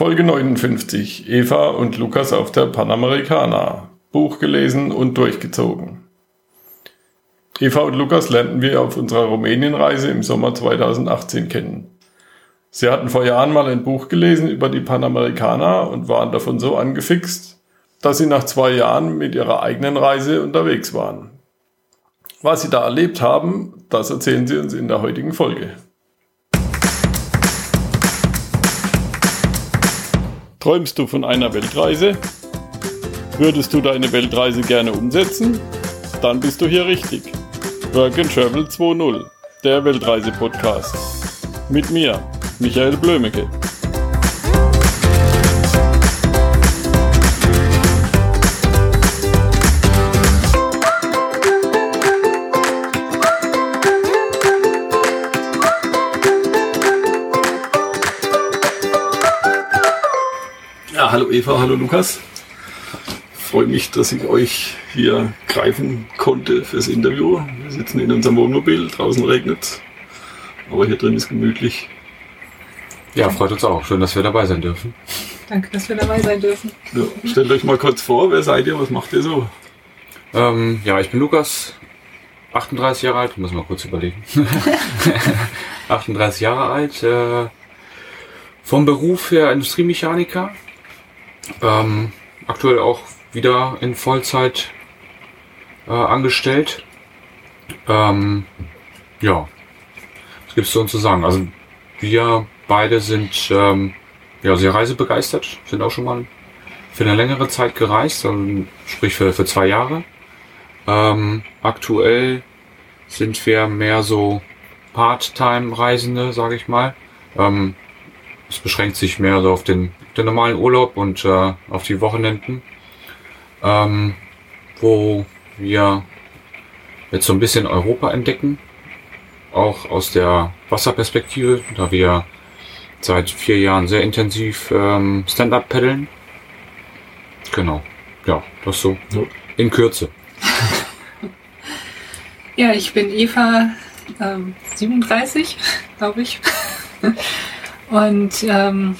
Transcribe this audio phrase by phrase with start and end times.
[0.00, 1.28] Folge 59.
[1.28, 3.90] Eva und Lukas auf der Panamericana.
[4.10, 6.06] Buch gelesen und durchgezogen.
[7.60, 11.98] Eva und Lukas lernten wir auf unserer Rumänienreise im Sommer 2018 kennen.
[12.70, 16.78] Sie hatten vor Jahren mal ein Buch gelesen über die Panamericana und waren davon so
[16.78, 17.60] angefixt,
[18.00, 21.28] dass sie nach zwei Jahren mit ihrer eigenen Reise unterwegs waren.
[22.40, 25.74] Was sie da erlebt haben, das erzählen sie uns in der heutigen Folge.
[30.60, 32.18] Träumst du von einer Weltreise?
[33.38, 35.58] Würdest du deine Weltreise gerne umsetzen?
[36.20, 37.22] Dann bist du hier richtig.
[37.94, 39.24] Work and Travel 2.0,
[39.64, 40.94] der Weltreise-Podcast.
[41.70, 42.22] Mit mir,
[42.58, 43.48] Michael Blömecke.
[61.30, 62.18] Hallo Eva, hallo Lukas.
[63.34, 67.40] Freue mich, dass ich euch hier greifen konnte fürs Interview.
[67.62, 69.80] Wir sitzen in unserem Wohnmobil, draußen regnet es,
[70.72, 71.88] aber hier drin ist gemütlich.
[73.14, 73.84] Ja, freut uns auch.
[73.84, 74.92] Schön, dass wir dabei sein dürfen.
[75.48, 76.72] Danke, dass wir dabei sein dürfen.
[76.92, 79.48] Ja, stellt euch mal kurz vor, wer seid ihr, was macht ihr so?
[80.34, 81.74] Ähm, ja, ich bin Lukas,
[82.54, 84.24] 38 Jahre alt, muss mal kurz überlegen.
[85.88, 87.46] 38 Jahre alt, äh,
[88.64, 90.50] vom Beruf her Industriemechaniker,
[91.62, 92.12] ähm,
[92.46, 93.00] aktuell auch
[93.32, 94.70] wieder in Vollzeit
[95.86, 96.84] äh, angestellt.
[97.88, 98.46] Ähm,
[99.20, 99.48] ja,
[100.46, 101.24] was gibt's zu uns zu sagen?
[101.24, 101.46] Also
[102.00, 103.94] wir beide sind ähm,
[104.42, 106.26] ja sehr reisebegeistert, sind auch schon mal
[106.92, 110.04] für eine längere Zeit gereist, also sprich für, für zwei Jahre.
[110.86, 112.42] Ähm, aktuell
[113.06, 114.42] sind wir mehr so
[114.92, 116.94] Part-Time-Reisende, sage ich mal.
[117.36, 117.74] Ähm,
[118.48, 122.62] es beschränkt sich mehr so auf den, den normalen Urlaub und äh, auf die Wochenenden,
[123.62, 124.14] ähm,
[124.80, 125.24] wo
[125.58, 126.02] wir
[127.10, 128.58] jetzt so ein bisschen Europa entdecken,
[129.52, 132.24] auch aus der Wasserperspektive, da wir
[133.00, 136.06] seit vier Jahren sehr intensiv ähm, Stand-up paddeln.
[137.52, 137.82] Genau,
[138.26, 139.22] ja, das so Ja.
[139.56, 140.10] in Kürze.
[142.56, 143.70] Ja, ich bin Eva,
[144.20, 145.56] ähm, 37,
[145.98, 146.40] glaube ich.
[147.90, 148.96] Und ähm,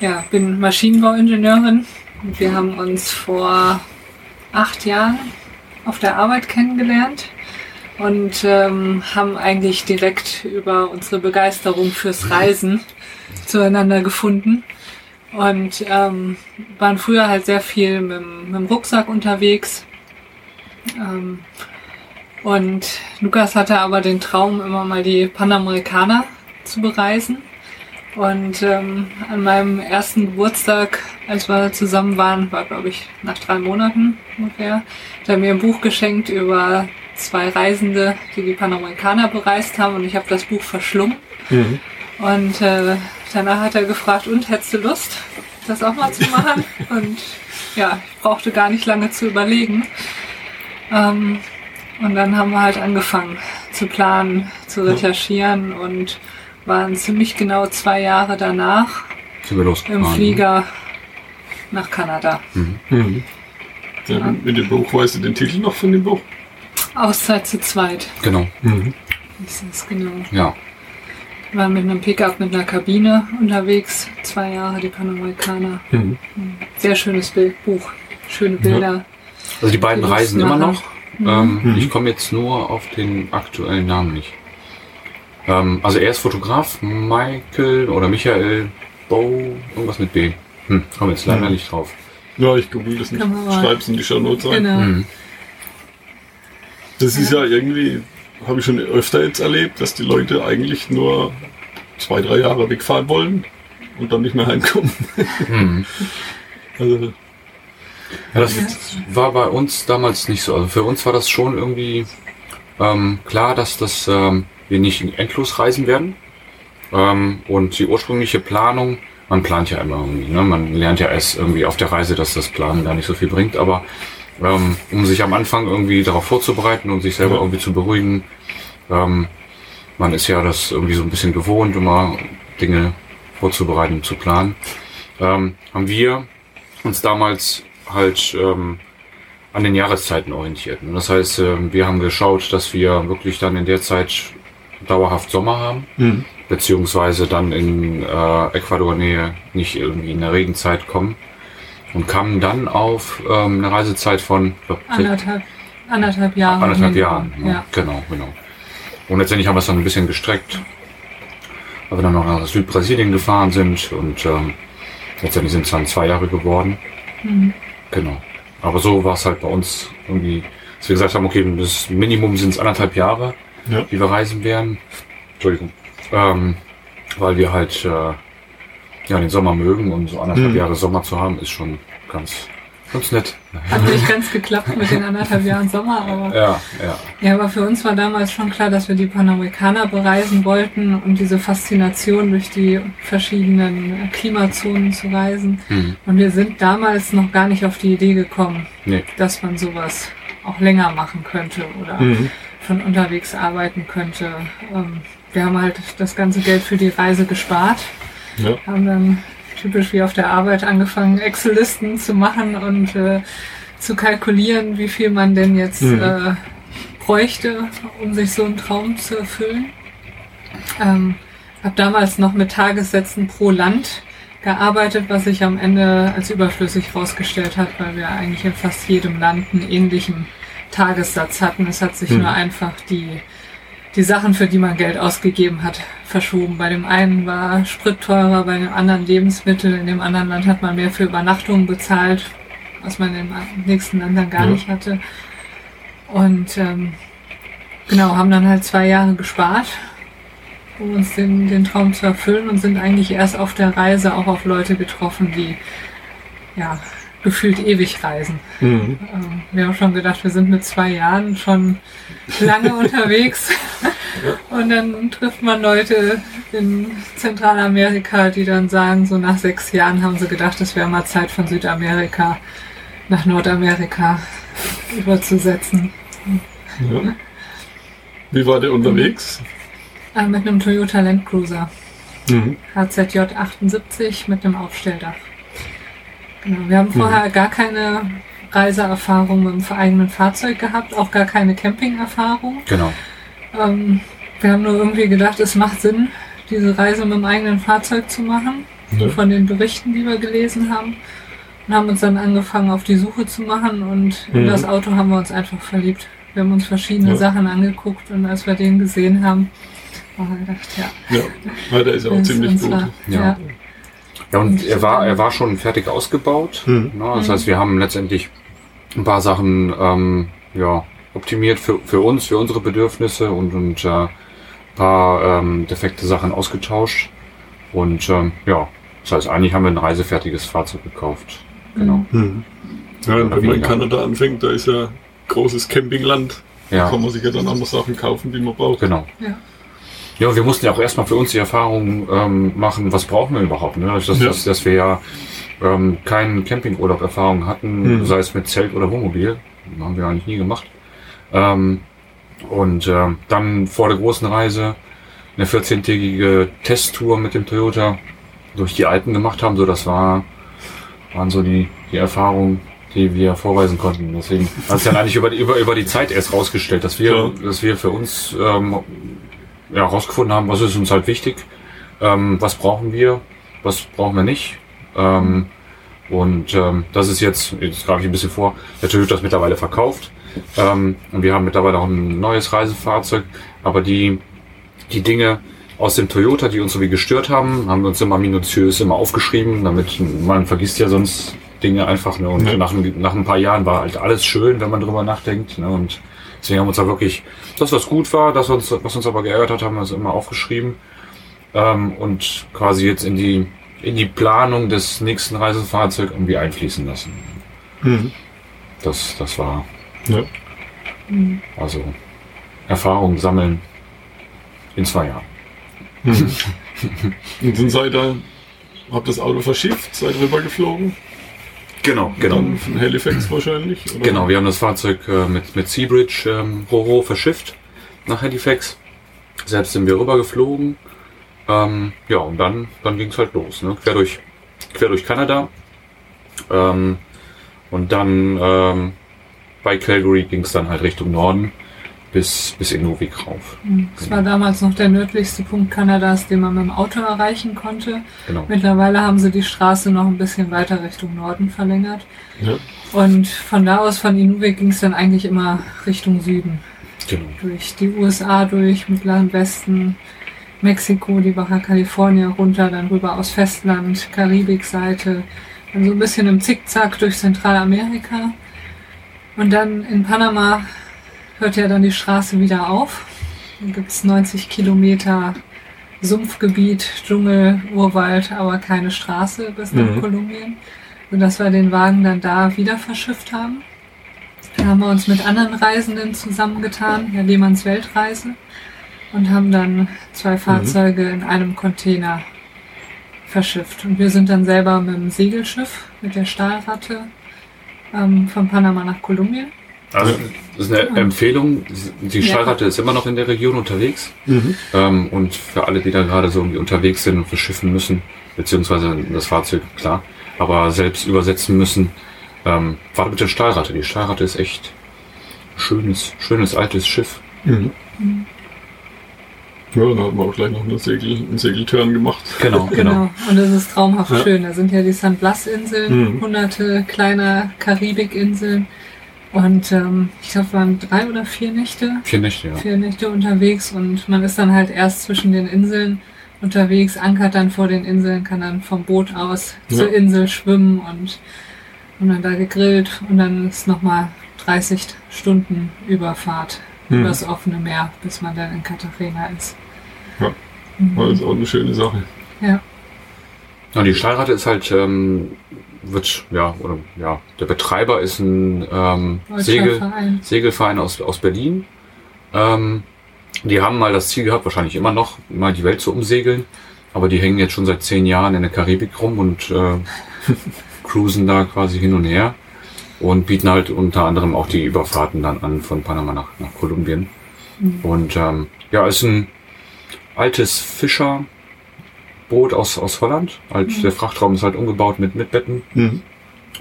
[0.00, 1.86] ja, bin Maschinenbauingenieurin.
[2.22, 3.80] Wir haben uns vor
[4.52, 5.18] acht Jahren
[5.84, 7.26] auf der Arbeit kennengelernt
[7.98, 12.80] und ähm, haben eigentlich direkt über unsere Begeisterung fürs Reisen
[13.46, 14.64] zueinander gefunden.
[15.32, 16.38] Und ähm,
[16.78, 19.84] waren früher halt sehr viel mit, dem- mit dem Rucksack unterwegs.
[20.96, 21.40] Ähm,
[22.44, 22.86] und
[23.20, 26.24] Lukas hatte aber den Traum, immer mal die Panamerikaner
[26.64, 27.38] zu bereisen.
[28.16, 30.98] Und ähm, an meinem ersten Geburtstag,
[31.28, 34.76] als wir zusammen waren, war glaube ich nach drei Monaten ungefähr,
[35.20, 39.96] hat er mir ein Buch geschenkt über zwei Reisende, die die Panamerikaner bereist haben.
[39.96, 41.16] Und ich habe das Buch verschlungen.
[42.18, 42.96] Und äh,
[43.32, 45.18] danach hat er gefragt, und hättest du Lust,
[45.66, 46.64] das auch mal zu machen?
[46.90, 47.18] und
[47.76, 49.86] ja, ich brauchte gar nicht lange zu überlegen.
[50.90, 51.40] Ähm,
[52.00, 53.38] und dann haben wir halt angefangen
[53.72, 56.20] zu planen, zu recherchieren und
[56.68, 59.04] waren ziemlich genau zwei Jahre danach
[59.44, 60.04] Sind wir losgefahren.
[60.04, 60.64] im Flieger
[61.70, 62.40] nach Kanada.
[62.54, 63.22] Mhm.
[64.06, 66.20] Ja, mit dem Buch, weißt du den Titel noch von dem Buch?
[66.94, 68.08] Auszeit zu zweit.
[68.22, 68.46] Genau,
[69.40, 70.10] Das ist genau.
[70.30, 70.54] ja.
[71.50, 74.08] Wir waren mit einem Pickup mit einer Kabine unterwegs.
[74.22, 75.80] Zwei Jahre die Panamerikaner.
[75.90, 76.18] Mhm.
[76.76, 77.90] Sehr schönes Bild, Buch.
[78.28, 79.04] Schöne Bilder.
[79.62, 80.82] Also die beiden Die reisen immer noch.
[81.20, 81.74] Ähm, Mhm.
[81.76, 84.32] Ich komme jetzt nur auf den aktuellen Namen nicht.
[85.48, 88.68] Ähm, also er ist Fotograf, Michael oder Michael
[89.08, 90.32] Bow, irgendwas mit B.
[90.68, 91.52] Hm, komme jetzt leider Mhm.
[91.52, 91.92] nicht drauf.
[92.36, 93.24] Ja, ich google das nicht.
[93.52, 94.62] Schreib's in die Show Notes rein.
[94.64, 94.78] Genau.
[94.80, 95.04] Mhm.
[97.00, 98.02] Das ist ja irgendwie,
[98.46, 101.32] habe ich schon öfter jetzt erlebt, dass die Leute eigentlich nur
[101.96, 103.44] zwei, drei Jahre wegfahren wollen
[103.98, 104.90] und dann nicht mehr heimkommen.
[105.48, 105.86] Mhm.
[106.80, 107.12] Also,
[108.34, 108.54] Ja, das
[109.08, 110.54] war bei uns damals nicht so.
[110.54, 112.06] Also für uns war das schon irgendwie
[112.78, 116.16] ähm, klar, dass das ähm, wir nicht endlos reisen werden.
[116.92, 118.98] Ähm, und die ursprüngliche Planung,
[119.28, 120.42] man plant ja immer irgendwie, ne?
[120.42, 123.28] man lernt ja erst irgendwie auf der Reise, dass das Planen gar nicht so viel
[123.28, 123.84] bringt, aber
[124.42, 127.40] ähm, um sich am Anfang irgendwie darauf vorzubereiten und sich selber Ja.
[127.40, 128.24] irgendwie zu beruhigen,
[128.90, 129.26] ähm,
[129.98, 132.16] man ist ja das irgendwie so ein bisschen gewohnt, immer
[132.60, 132.94] Dinge
[133.38, 134.54] vorzubereiten, zu planen,
[135.20, 136.26] ähm, haben wir
[136.84, 138.78] uns damals halt ähm,
[139.52, 140.82] an den Jahreszeiten orientiert.
[140.82, 144.32] Und das heißt, ähm, wir haben geschaut, dass wir wirklich dann in der Zeit
[144.86, 145.86] dauerhaft Sommer haben.
[145.96, 146.24] mhm.
[146.48, 151.16] beziehungsweise dann in äh, Ecuador-Nähe nicht irgendwie in der Regenzeit kommen.
[151.94, 155.42] Und kamen dann auf ähm, eine Reisezeit von glaub, Anderthalb,
[155.88, 156.62] anderthalb Jahre.
[156.64, 157.10] anderthalb Minimum.
[157.10, 157.32] Jahren.
[157.38, 157.50] ne?
[157.50, 157.64] Ja.
[157.72, 158.28] Genau, genau.
[159.08, 160.60] Und letztendlich haben wir es dann ein bisschen gestreckt,
[161.88, 164.52] weil wir dann noch nach Südbrasilien gefahren sind und ähm,
[165.22, 166.76] letztendlich sind es dann zwei Jahre geworden.
[167.22, 167.54] Mhm.
[167.90, 168.20] Genau.
[168.60, 170.42] Aber so war es halt bei uns irgendwie,
[170.78, 173.34] dass wir gesagt haben, okay, das Minimum sind es anderthalb Jahre,
[173.68, 173.82] Ja.
[173.90, 174.78] die wir reisen werden.
[175.34, 175.70] Entschuldigung.
[176.12, 176.56] Ähm,
[177.18, 180.56] weil wir halt äh, ja den Sommer mögen und so anderthalb Mhm.
[180.56, 181.78] Jahre Sommer zu haben, ist schon
[182.10, 182.48] ganz,
[182.92, 183.36] ganz nett.
[183.70, 186.98] Hat nicht ganz geklappt mit den anderthalb Jahren Sommer, aber Ja, ja.
[187.20, 191.18] ja, aber für uns war damals schon klar, dass wir die Panamerikaner bereisen wollten und
[191.18, 195.60] diese Faszination durch die verschiedenen Klimazonen zu reisen.
[195.68, 195.96] Mhm.
[196.06, 199.04] Und wir sind damals noch gar nicht auf die Idee gekommen, Nee.
[199.16, 200.10] dass man sowas
[200.44, 202.30] auch länger machen könnte oder Mhm.
[202.68, 204.30] Von unterwegs arbeiten könnte.
[204.72, 205.00] Ähm,
[205.32, 207.78] wir haben halt das ganze Geld für die Reise gespart,
[208.36, 208.56] Ja.
[208.66, 209.18] haben dann
[209.60, 213.22] typisch wie auf der Arbeit angefangen, Excel-Listen zu machen und äh,
[213.78, 216.00] zu kalkulieren, wie viel man denn jetzt Mhm.
[216.02, 216.34] äh,
[217.04, 217.64] bräuchte,
[218.02, 219.66] um sich so einen Traum zu erfüllen.
[220.80, 221.14] Ähm,
[221.64, 224.02] habe damals noch mit Tagessätzen pro Land
[224.42, 229.18] gearbeitet, was sich am Ende als überflüssig herausgestellt hat, weil wir eigentlich in fast jedem
[229.18, 230.26] Land einen ähnlichen
[230.70, 231.66] Tagessatz hatten.
[231.66, 232.18] Es hat sich Mhm.
[232.18, 233.20] nur einfach die,
[233.96, 236.58] die Sachen, für die man Geld ausgegeben hat, verschoben.
[236.58, 240.62] Bei dem einen war Sprit teurer, bei dem anderen Lebensmittel, in dem anderen Land hat
[240.62, 242.24] man mehr für Übernachtungen bezahlt,
[242.82, 243.34] was man in den
[243.66, 244.50] nächsten Ländern gar Ja.
[244.50, 245.00] nicht hatte.
[246.08, 246.94] Und ähm,
[247.88, 249.66] genau, haben dann halt zwei Jahre gespart,
[250.78, 254.26] um uns den, den Traum zu erfüllen und sind eigentlich erst auf der Reise auch
[254.26, 255.56] auf Leute getroffen, die
[256.56, 256.78] ja
[257.22, 258.38] gefühlt ewig reisen.
[258.60, 258.98] Mhm.
[259.12, 261.78] Ähm, Wir haben schon gedacht, wir sind mit zwei Jahren schon
[262.40, 263.50] lange unterwegs.
[264.50, 266.20] Und dann trifft man Leute
[266.52, 271.04] in Zentralamerika, die dann sagen, so nach sechs Jahren haben sie gedacht, es wäre mal
[271.04, 272.38] Zeit von Südamerika
[273.08, 274.20] nach Nordamerika
[274.96, 275.92] überzusetzen.
[276.80, 277.14] Ja.
[278.30, 279.40] Wie war der unterwegs?
[280.14, 281.70] Äh, mit einem Toyota Land Cruiser.
[282.28, 282.56] Mhm.
[282.74, 285.14] HZJ 78 mit einem Aufstelldach.
[286.44, 286.68] Genau.
[286.68, 288.02] Wir haben vorher gar keine
[288.52, 292.62] Reiseerfahrung mit dem eigenen Fahrzeug gehabt, auch gar keine Campingerfahrung.
[292.66, 292.92] Genau.
[293.58, 294.00] Ähm,
[294.40, 296.08] wir haben nur irgendwie gedacht, es macht Sinn,
[296.50, 298.64] diese Reise mit dem eigenen Fahrzeug zu machen,
[298.96, 299.08] Ja.
[299.08, 300.96] von den Berichten, die wir gelesen haben.
[301.66, 304.46] Und haben uns dann angefangen, auf die Suche zu machen und in Mhm.
[304.46, 306.06] das Auto haben wir uns einfach verliebt.
[306.32, 307.16] Wir haben uns verschiedene Ja.
[307.16, 309.50] Sachen angeguckt und als wir den gesehen haben,
[310.16, 311.22] haben wir gedacht, ja, Ja,
[311.70, 312.70] weil der ist auch ziemlich gut.
[312.70, 312.88] Ja.
[313.08, 313.36] ja.
[314.32, 316.62] Ja, und er war, er war schon fertig ausgebaut.
[316.66, 316.92] Mhm.
[316.98, 317.12] Ne?
[317.16, 317.32] Das Mhm.
[317.32, 318.28] heißt, wir haben letztendlich
[318.96, 323.88] ein paar Sachen ähm, ja, optimiert für, für uns, für unsere Bedürfnisse und, und äh,
[323.88, 324.08] ein
[324.76, 327.10] paar ähm, defekte Sachen ausgetauscht.
[327.72, 328.68] Und ähm, ja,
[329.02, 331.40] das heißt, eigentlich haben wir ein reisefertiges Fahrzeug gekauft.
[331.74, 332.04] Genau.
[332.10, 332.44] Mhm.
[333.06, 333.62] Ja, und wenn man in.
[333.62, 334.88] Kanada anfängt, da ist ja
[335.28, 336.42] großes Campingland.
[336.70, 338.80] Da Ja, kann man sich ja dann andere Sachen kaufen, die man braucht.
[338.80, 339.06] genau.
[339.20, 339.38] Ja.
[340.18, 343.42] Ja, wir mussten ja auch erstmal für uns die Erfahrung ähm, machen, was brauchen wir
[343.42, 343.76] überhaupt.
[343.76, 343.86] Ne?
[343.86, 344.26] Dass, Ja.
[344.26, 345.00] dass, dass wir ja
[345.62, 348.06] ähm, keinen Campingurlaub-Erfahrung hatten, Mhm.
[348.06, 349.36] sei es mit Zelt oder Wohnmobil.
[349.80, 350.64] Haben wir eigentlich nie gemacht.
[351.32, 351.80] Ähm,
[352.48, 354.76] und ähm, dann vor der großen Reise
[355.36, 357.98] eine 14-tägige Testtour mit dem Toyota
[358.56, 359.56] durch die Alpen gemacht haben.
[359.56, 360.24] So, das war,
[361.14, 362.60] waren so die, die Erfahrungen,
[362.94, 364.12] die wir vorweisen konnten.
[364.14, 367.14] Deswegen hat es dann eigentlich über, die- über, über die Zeit erst rausgestellt, dass wir,
[367.14, 367.30] Ja.
[367.44, 368.78] dass wir für uns ähm,
[369.72, 371.36] ja, rausgefunden haben, was ist uns halt wichtig,
[372.00, 373.20] ähm, was brauchen wir,
[373.62, 374.56] was brauchen wir nicht.
[374.96, 375.46] Ähm,
[376.10, 379.56] und ähm, das ist jetzt, jetzt greife ich ein bisschen vor, der Toyota ist mittlerweile
[379.56, 380.10] verkauft.
[380.56, 383.24] Ähm, und wir haben mittlerweile auch ein neues Reisefahrzeug.
[383.62, 384.18] Aber die,
[384.90, 385.40] die Dinge
[385.76, 388.94] aus dem Toyota, die uns so wie gestört haben, haben wir uns immer minutiös immer
[388.94, 392.18] aufgeschrieben, damit man vergisst ja sonst Dinge einfach.
[392.18, 392.28] Ne?
[392.28, 392.56] Und Ja.
[392.56, 395.58] nach, ein- nach ein paar Jahren war halt alles schön, wenn man drüber nachdenkt.
[395.58, 395.68] Ne?
[395.68, 396.00] Und
[396.40, 397.22] deswegen haben wir uns da wirklich,
[397.58, 400.12] das was gut war, das was, was uns aber geärgert hat, haben wir uns immer
[400.12, 400.76] aufgeschrieben.
[401.54, 403.46] Ähm, und quasi jetzt in die,
[403.82, 407.12] in die Planung des nächsten Reisefahrzeugs irgendwie einfließen lassen.
[407.82, 408.12] Mhm.
[408.82, 409.64] Das, das war
[410.06, 410.22] Ja.
[411.08, 411.40] Mhm.
[411.56, 411.82] also
[412.68, 413.60] Erfahrung sammeln
[414.76, 415.24] in zwei Jahren.
[416.04, 416.30] Mhm.
[417.42, 418.16] Und dann seid ihr,
[418.92, 420.40] habt das Auto verschifft, seid rüber
[421.82, 422.14] geflogen?
[422.18, 423.84] Genau, Dann von Halifax wahrscheinlich?
[423.94, 424.04] Oder?
[424.04, 427.54] Genau, wir haben das Fahrzeug äh, mit, mit Seabridge ähm, Roro verschifft
[428.06, 428.78] nach Halifax.
[429.44, 430.76] Selbst sind wir rüber geflogen.
[431.48, 433.76] Ähm, ja, und dann, dann ging es halt los, ne?
[433.82, 434.18] quer, durch,
[434.74, 435.48] quer durch Kanada.
[436.50, 436.98] Ähm,
[437.70, 438.92] und dann ähm,
[439.62, 441.52] bei Calgary ging es dann halt Richtung Norden.
[442.12, 443.58] Bis, bis Inuvik rauf.
[443.96, 448.02] Das war damals noch der nördlichste Punkt Kanadas, den man mit dem Auto erreichen konnte.
[448.26, 448.46] Genau.
[448.48, 452.06] Mittlerweile haben sie die Straße noch ein bisschen weiter Richtung Norden verlängert.
[452.40, 452.56] Ja.
[452.92, 456.60] Und von da aus, von Inuvik, ging es dann eigentlich immer Richtung Süden.
[457.08, 457.26] genau.
[457.42, 459.96] Durch die USA durch, Mittleren Westen,
[460.62, 465.22] Mexiko, die Baja California runter, dann rüber aus Festland, Karibikseite,
[465.72, 468.32] dann so ein bisschen im Zickzack durch Zentralamerika.
[469.36, 470.62] Und dann in Panama
[471.38, 473.06] hört ja dann die Straße wieder auf.
[473.60, 475.34] Dann gibt es 90 Kilometer
[476.00, 480.00] Sumpfgebiet, Dschungel, Urwald, aber keine Straße bis nach Mhm.
[480.00, 480.56] Kolumbien.
[481.10, 483.62] Sodass wir den Wagen dann da wieder verschifft haben.
[484.56, 488.34] Da haben wir uns mit anderen Reisenden zusammengetan, der Lehmanns Weltreise,
[489.12, 492.20] und haben dann zwei Fahrzeuge in einem Container
[493.26, 493.84] verschifft.
[493.84, 497.04] Und wir sind dann selber mit dem Segelschiff, mit der Stahlratte,
[497.94, 499.46] ähm, von Panama nach Kolumbien.
[499.92, 500.14] Also,
[500.56, 501.64] das ist eine Empfehlung.
[502.02, 502.26] Die Ja.
[502.34, 504.10] Stahlratte ist immer noch in der Region unterwegs.
[504.26, 504.54] Mhm.
[504.74, 508.02] Ähm, und für alle, die da gerade so irgendwie unterwegs sind und verschiffen müssen,
[508.36, 510.02] beziehungsweise das Fahrzeug, klar,
[510.38, 511.90] aber selbst übersetzen müssen,
[512.44, 513.72] ähm, warte mit der Stahlratte.
[513.72, 514.72] Die Stahlratte ist echt
[515.56, 517.20] ein schönes, schönes altes Schiff.
[517.44, 517.70] Mhm.
[519.74, 522.24] Ja, dann haben wir auch gleich noch eine Segel, einen Segeltörn gemacht.
[522.40, 523.10] Genau, Genau.
[523.28, 524.18] Und es ist traumhaft Ja.
[524.22, 524.42] schön.
[524.44, 526.20] Da sind ja die San Blas-Inseln, Mhm.
[526.22, 528.66] hunderte kleiner Karibikinseln.
[529.32, 532.54] Und ähm, ich glaube, waren drei oder vier Nächte, Vier Nächte, ja.
[532.56, 536.00] vier Nächte unterwegs und man ist dann halt erst zwischen den Inseln
[536.40, 539.78] unterwegs, ankert dann vor den Inseln, kann dann vom Boot aus Ja.
[539.78, 541.18] zur Insel schwimmen und
[542.00, 544.08] und dann da gegrillt und dann ist nochmal
[544.46, 547.00] 30 Stunden Überfahrt Mhm.
[547.00, 549.56] übers offene Meer, bis man dann in Cartagena ist.
[550.20, 550.32] Ja.
[550.78, 550.96] Mhm.
[550.96, 552.02] Das ist auch eine schöne Sache.
[552.40, 552.60] Ja.
[553.74, 555.32] Und die Stahlratte ist halt, ähm,
[555.92, 560.20] wird, ja, oder, ja, der Betreiber ist ein ähm, Segel, Verein.
[560.22, 561.64] Segelverein aus, aus Berlin.
[562.32, 562.82] Ähm,
[563.44, 566.44] die haben mal das Ziel gehabt, wahrscheinlich immer noch, mal die Welt zu umsegeln.
[566.94, 569.78] Aber die hängen jetzt schon seit zehn Jahren in der Karibik rum und äh,
[570.84, 572.34] cruisen da quasi hin und her
[573.00, 577.08] und bieten halt unter anderem auch die Überfahrten dann an von Panama nach, nach Kolumbien.
[577.60, 577.80] Mhm.
[577.82, 579.28] Und ähm, ja, ist ein
[580.16, 580.58] altes
[582.28, 583.40] Fischerboot aus, aus Holland.
[583.52, 583.82] Halt, Mhm.
[583.82, 585.62] Der Frachtraum ist halt umgebaut mit, mit Betten.
[585.74, 586.02] Mhm.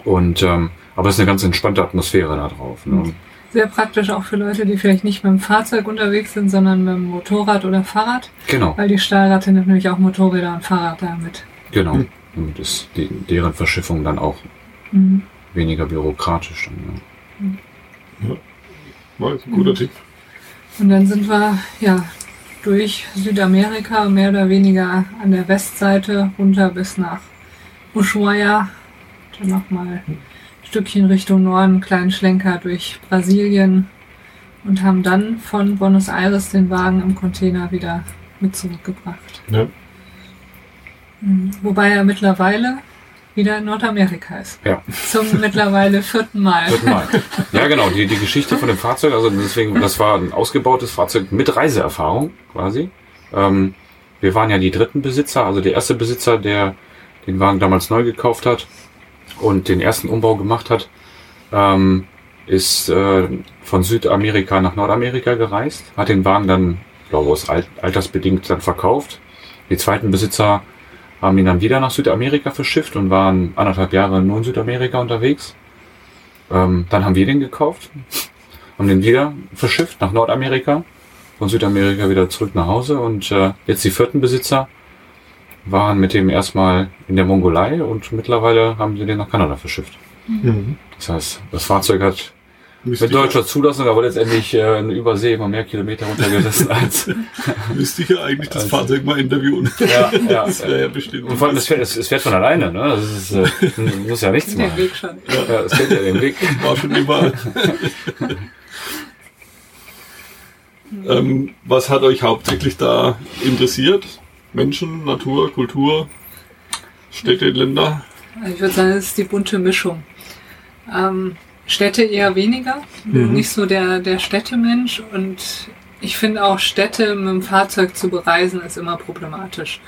[0.04, 2.86] Und ähm, aber es ist eine ganz entspannte Atmosphäre da drauf.
[2.86, 2.96] Ne?
[2.96, 3.14] Mhm.
[3.52, 6.94] Sehr praktisch auch für Leute, die vielleicht nicht mit dem Fahrzeug unterwegs sind, sondern mit
[6.96, 8.78] dem Motorrad oder Fahrrad, Genau.
[8.78, 11.44] weil die Stahlratte nimmt nämlich auch Motorräder und Fahrräder mit.
[11.72, 11.94] Genau.
[11.94, 12.08] Hm.
[12.36, 14.36] Und ist die, deren Verschiffung dann auch
[14.92, 15.24] Mhm.
[15.54, 16.70] weniger bürokratisch.
[17.40, 17.52] Dann,
[18.30, 18.36] ja.
[19.18, 19.76] War jetzt ein guter Mhm.
[19.76, 19.90] Tipp.
[20.80, 22.06] Und dann sind wir ja
[22.68, 27.22] durch Südamerika mehr oder weniger an der Westseite runter bis nach
[27.94, 28.68] Ushuaia.
[29.40, 30.18] Dann nochmal ein
[30.64, 33.88] Stückchen Richtung Norden, einen kleinen Schlenker durch Brasilien
[34.66, 38.04] und haben dann von Buenos Aires den Wagen im Container wieder
[38.42, 39.42] mit zurückgebracht.
[39.50, 39.68] Ja.
[41.22, 41.52] Mhm.
[41.62, 42.80] Wobei er mittlerweile
[43.38, 44.60] wieder in Nordamerika ist.
[44.66, 44.82] Ja.
[45.08, 46.68] Zum mittlerweile vierten Mal.
[46.68, 47.08] Vierten Mal.
[47.54, 47.90] ja, genau.
[47.90, 52.32] Die, die Geschichte von dem Fahrzeug, also deswegen, das war ein ausgebautes Fahrzeug mit Reiseerfahrung
[52.52, 52.90] quasi.
[53.34, 53.76] Ähm,
[54.20, 56.76] wir waren ja die dritten Besitzer, also der erste Besitzer, der
[57.28, 58.68] den Wagen damals neu gekauft hat
[59.40, 60.90] und den ersten Umbau gemacht hat,
[61.52, 62.08] ähm,
[62.48, 63.28] ist äh,
[63.62, 66.80] von Südamerika nach Nordamerika gereist, hat den Wagen dann,
[67.10, 69.20] glaube ich, aus altersbedingt dann verkauft.
[69.70, 70.64] Die zweiten Besitzer
[71.22, 75.56] haben ihn dann wieder nach Südamerika verschifft und waren anderthalb Jahre nur in Südamerika unterwegs.
[76.52, 77.90] Ähm, dann haben wir den gekauft,
[78.78, 80.84] haben den wieder verschifft nach Nordamerika,
[81.38, 84.68] von Südamerika wieder zurück nach Hause und äh, jetzt die vierten Besitzer
[85.66, 89.98] waren mit dem erstmal in der Mongolei und mittlerweile haben sie den nach Kanada verschifft.
[90.28, 90.78] Mhm.
[90.96, 92.34] Das heißt, das Fahrzeug hat
[92.84, 97.10] mit deutscher Zulassung aber letztendlich äh, in Übersee immer mehr Kilometer runtergerissen als.
[97.76, 99.70] müsste ich ja eigentlich das Also- Fahrzeug mal interviewen.
[99.80, 100.46] ja, ja.
[100.46, 101.26] Das wäre ja bestimmt.
[101.30, 102.80] Und vor allem, es fährt, es, fährt von alleine, ne?
[102.80, 104.78] Das ist, äh, muss ja nichts Den machen.
[104.78, 105.10] Weg schon.
[105.28, 106.36] Ja, es geht ja den Weg.
[106.64, 107.32] war schon immer.
[111.08, 114.06] ähm, was hat euch hauptsächlich da interessiert?
[114.54, 116.08] Menschen, Natur, Kultur,
[117.12, 118.04] Städte, Länder?
[118.48, 120.04] Ich würde sagen, es ist die bunte Mischung.
[120.96, 121.36] Ähm,
[121.68, 122.82] Städte eher weniger.
[123.06, 123.34] Mhm.
[123.34, 125.70] Nicht so der, der Städtemensch und
[126.00, 129.82] ich finde auch Städte mit dem Fahrzeug zu bereisen ist immer problematisch.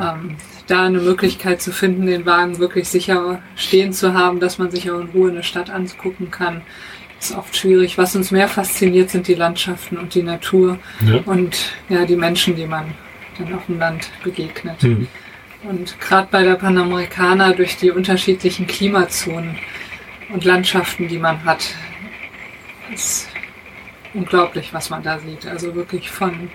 [0.00, 4.70] Ähm, da eine Möglichkeit zu finden, den Wagen wirklich sicher stehen zu haben, dass man
[4.70, 6.62] sich auch in Ruhe eine Stadt angucken kann,
[7.20, 7.96] ist oft schwierig.
[7.98, 11.20] Was uns mehr fasziniert, sind die Landschaften und die Natur Ja.
[11.26, 11.56] und
[11.88, 12.86] ja, die Menschen, die man
[13.38, 14.82] dann auf dem Land begegnet.
[14.82, 15.06] Mhm.
[15.62, 19.56] Und gerade bei der Panamericana durch die unterschiedlichen Klimazonen
[20.34, 21.64] und Landschaften, die man hat,
[22.92, 23.28] ist
[24.12, 25.46] unglaublich, was man da sieht.
[25.46, 26.50] Also wirklich von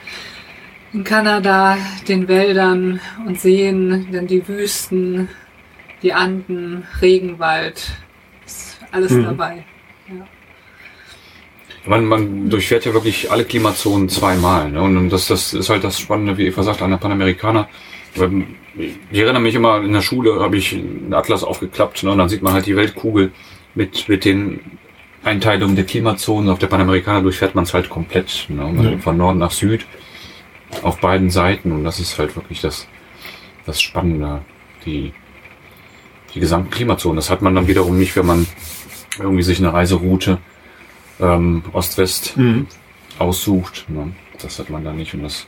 [0.91, 5.29] in Kanada den Wäldern und Seen, dann die Wüsten,
[6.03, 7.91] die Anden, Regenwald,
[8.45, 9.23] ist alles Mhm.
[9.23, 9.63] dabei.
[10.09, 10.27] Ja.
[11.85, 14.69] Man, man durchfährt ja wirklich alle Klimazonen zweimal.
[14.71, 14.81] Ne?
[14.81, 17.69] Und das, das ist halt das Spannende, wie Eva sagt, an der Panamerikaner.
[18.17, 18.55] Ähm,
[19.11, 22.11] Ich erinnere mich immer, in der Schule habe ich einen Atlas aufgeklappt ne?
[22.11, 23.31] und dann sieht man halt die Weltkugel
[23.75, 24.59] mit, mit den
[25.23, 26.49] Einteilungen der Klimazonen.
[26.49, 28.45] Auf der Panamerikaner durchfährt man es halt komplett.
[28.49, 28.91] Ne?
[28.91, 28.97] Ja.
[28.99, 29.85] Von Norden nach Süd
[30.83, 31.71] auf beiden Seiten.
[31.71, 32.87] Und das ist halt wirklich das,
[33.65, 34.41] das Spannende.
[34.85, 35.11] Die,
[36.33, 37.17] die gesamten Klimazonen.
[37.17, 38.47] Das hat man dann wiederum nicht, wenn man
[39.19, 40.37] irgendwie sich eine Reiseroute
[41.19, 42.67] ähm, Ost-West Mhm.
[43.17, 43.85] aussucht.
[43.89, 44.13] Ne?
[44.41, 45.13] Das hat man da nicht.
[45.13, 45.47] Und das,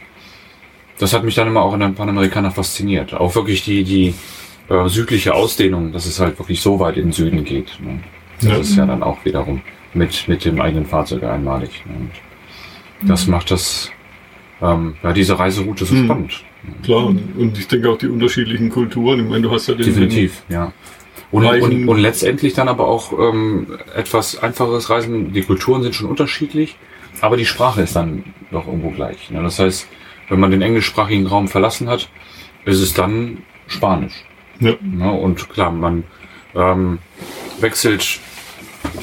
[0.98, 3.14] das hat mich dann immer auch in den Panamerikaner fasziniert.
[3.14, 4.14] Auch wirklich die, die
[4.70, 7.78] äh, südliche Ausdehnung, dass es halt wirklich so weit in den Süden geht.
[7.82, 8.00] Ne?
[8.42, 8.58] Das Ja.
[8.58, 9.62] ist ja dann auch wiederum
[9.94, 11.84] mit, mit dem eigenen Fahrzeug einmalig.
[11.86, 11.94] Ne?
[13.02, 13.92] Und das macht das,
[14.62, 16.06] ähm, ja, diese Reiseroute so Mhm.
[16.06, 16.44] spannend.
[16.84, 19.20] Klar, und ich denke auch die unterschiedlichen Kulturen.
[19.22, 20.72] Ich meine, du hast ja den, Definitiv, ja.
[21.32, 23.66] Und, und, und letztendlich dann aber auch ähm,
[23.96, 25.32] etwas einfacheres Reisen.
[25.34, 26.76] Die Kulturen sind schon unterschiedlich,
[27.22, 29.32] aber die Sprache ist dann doch irgendwo gleich.
[29.32, 29.42] Ne?
[29.42, 29.88] Das heißt,
[30.30, 32.10] wenn man den englischsprachigen Raum verlassen hat,
[32.66, 34.26] ist es dann Spanisch.
[34.62, 34.74] Ja.
[34.82, 35.12] Ne?
[35.12, 36.04] Und klar, man
[36.56, 37.00] ähm,
[37.60, 38.20] wechselt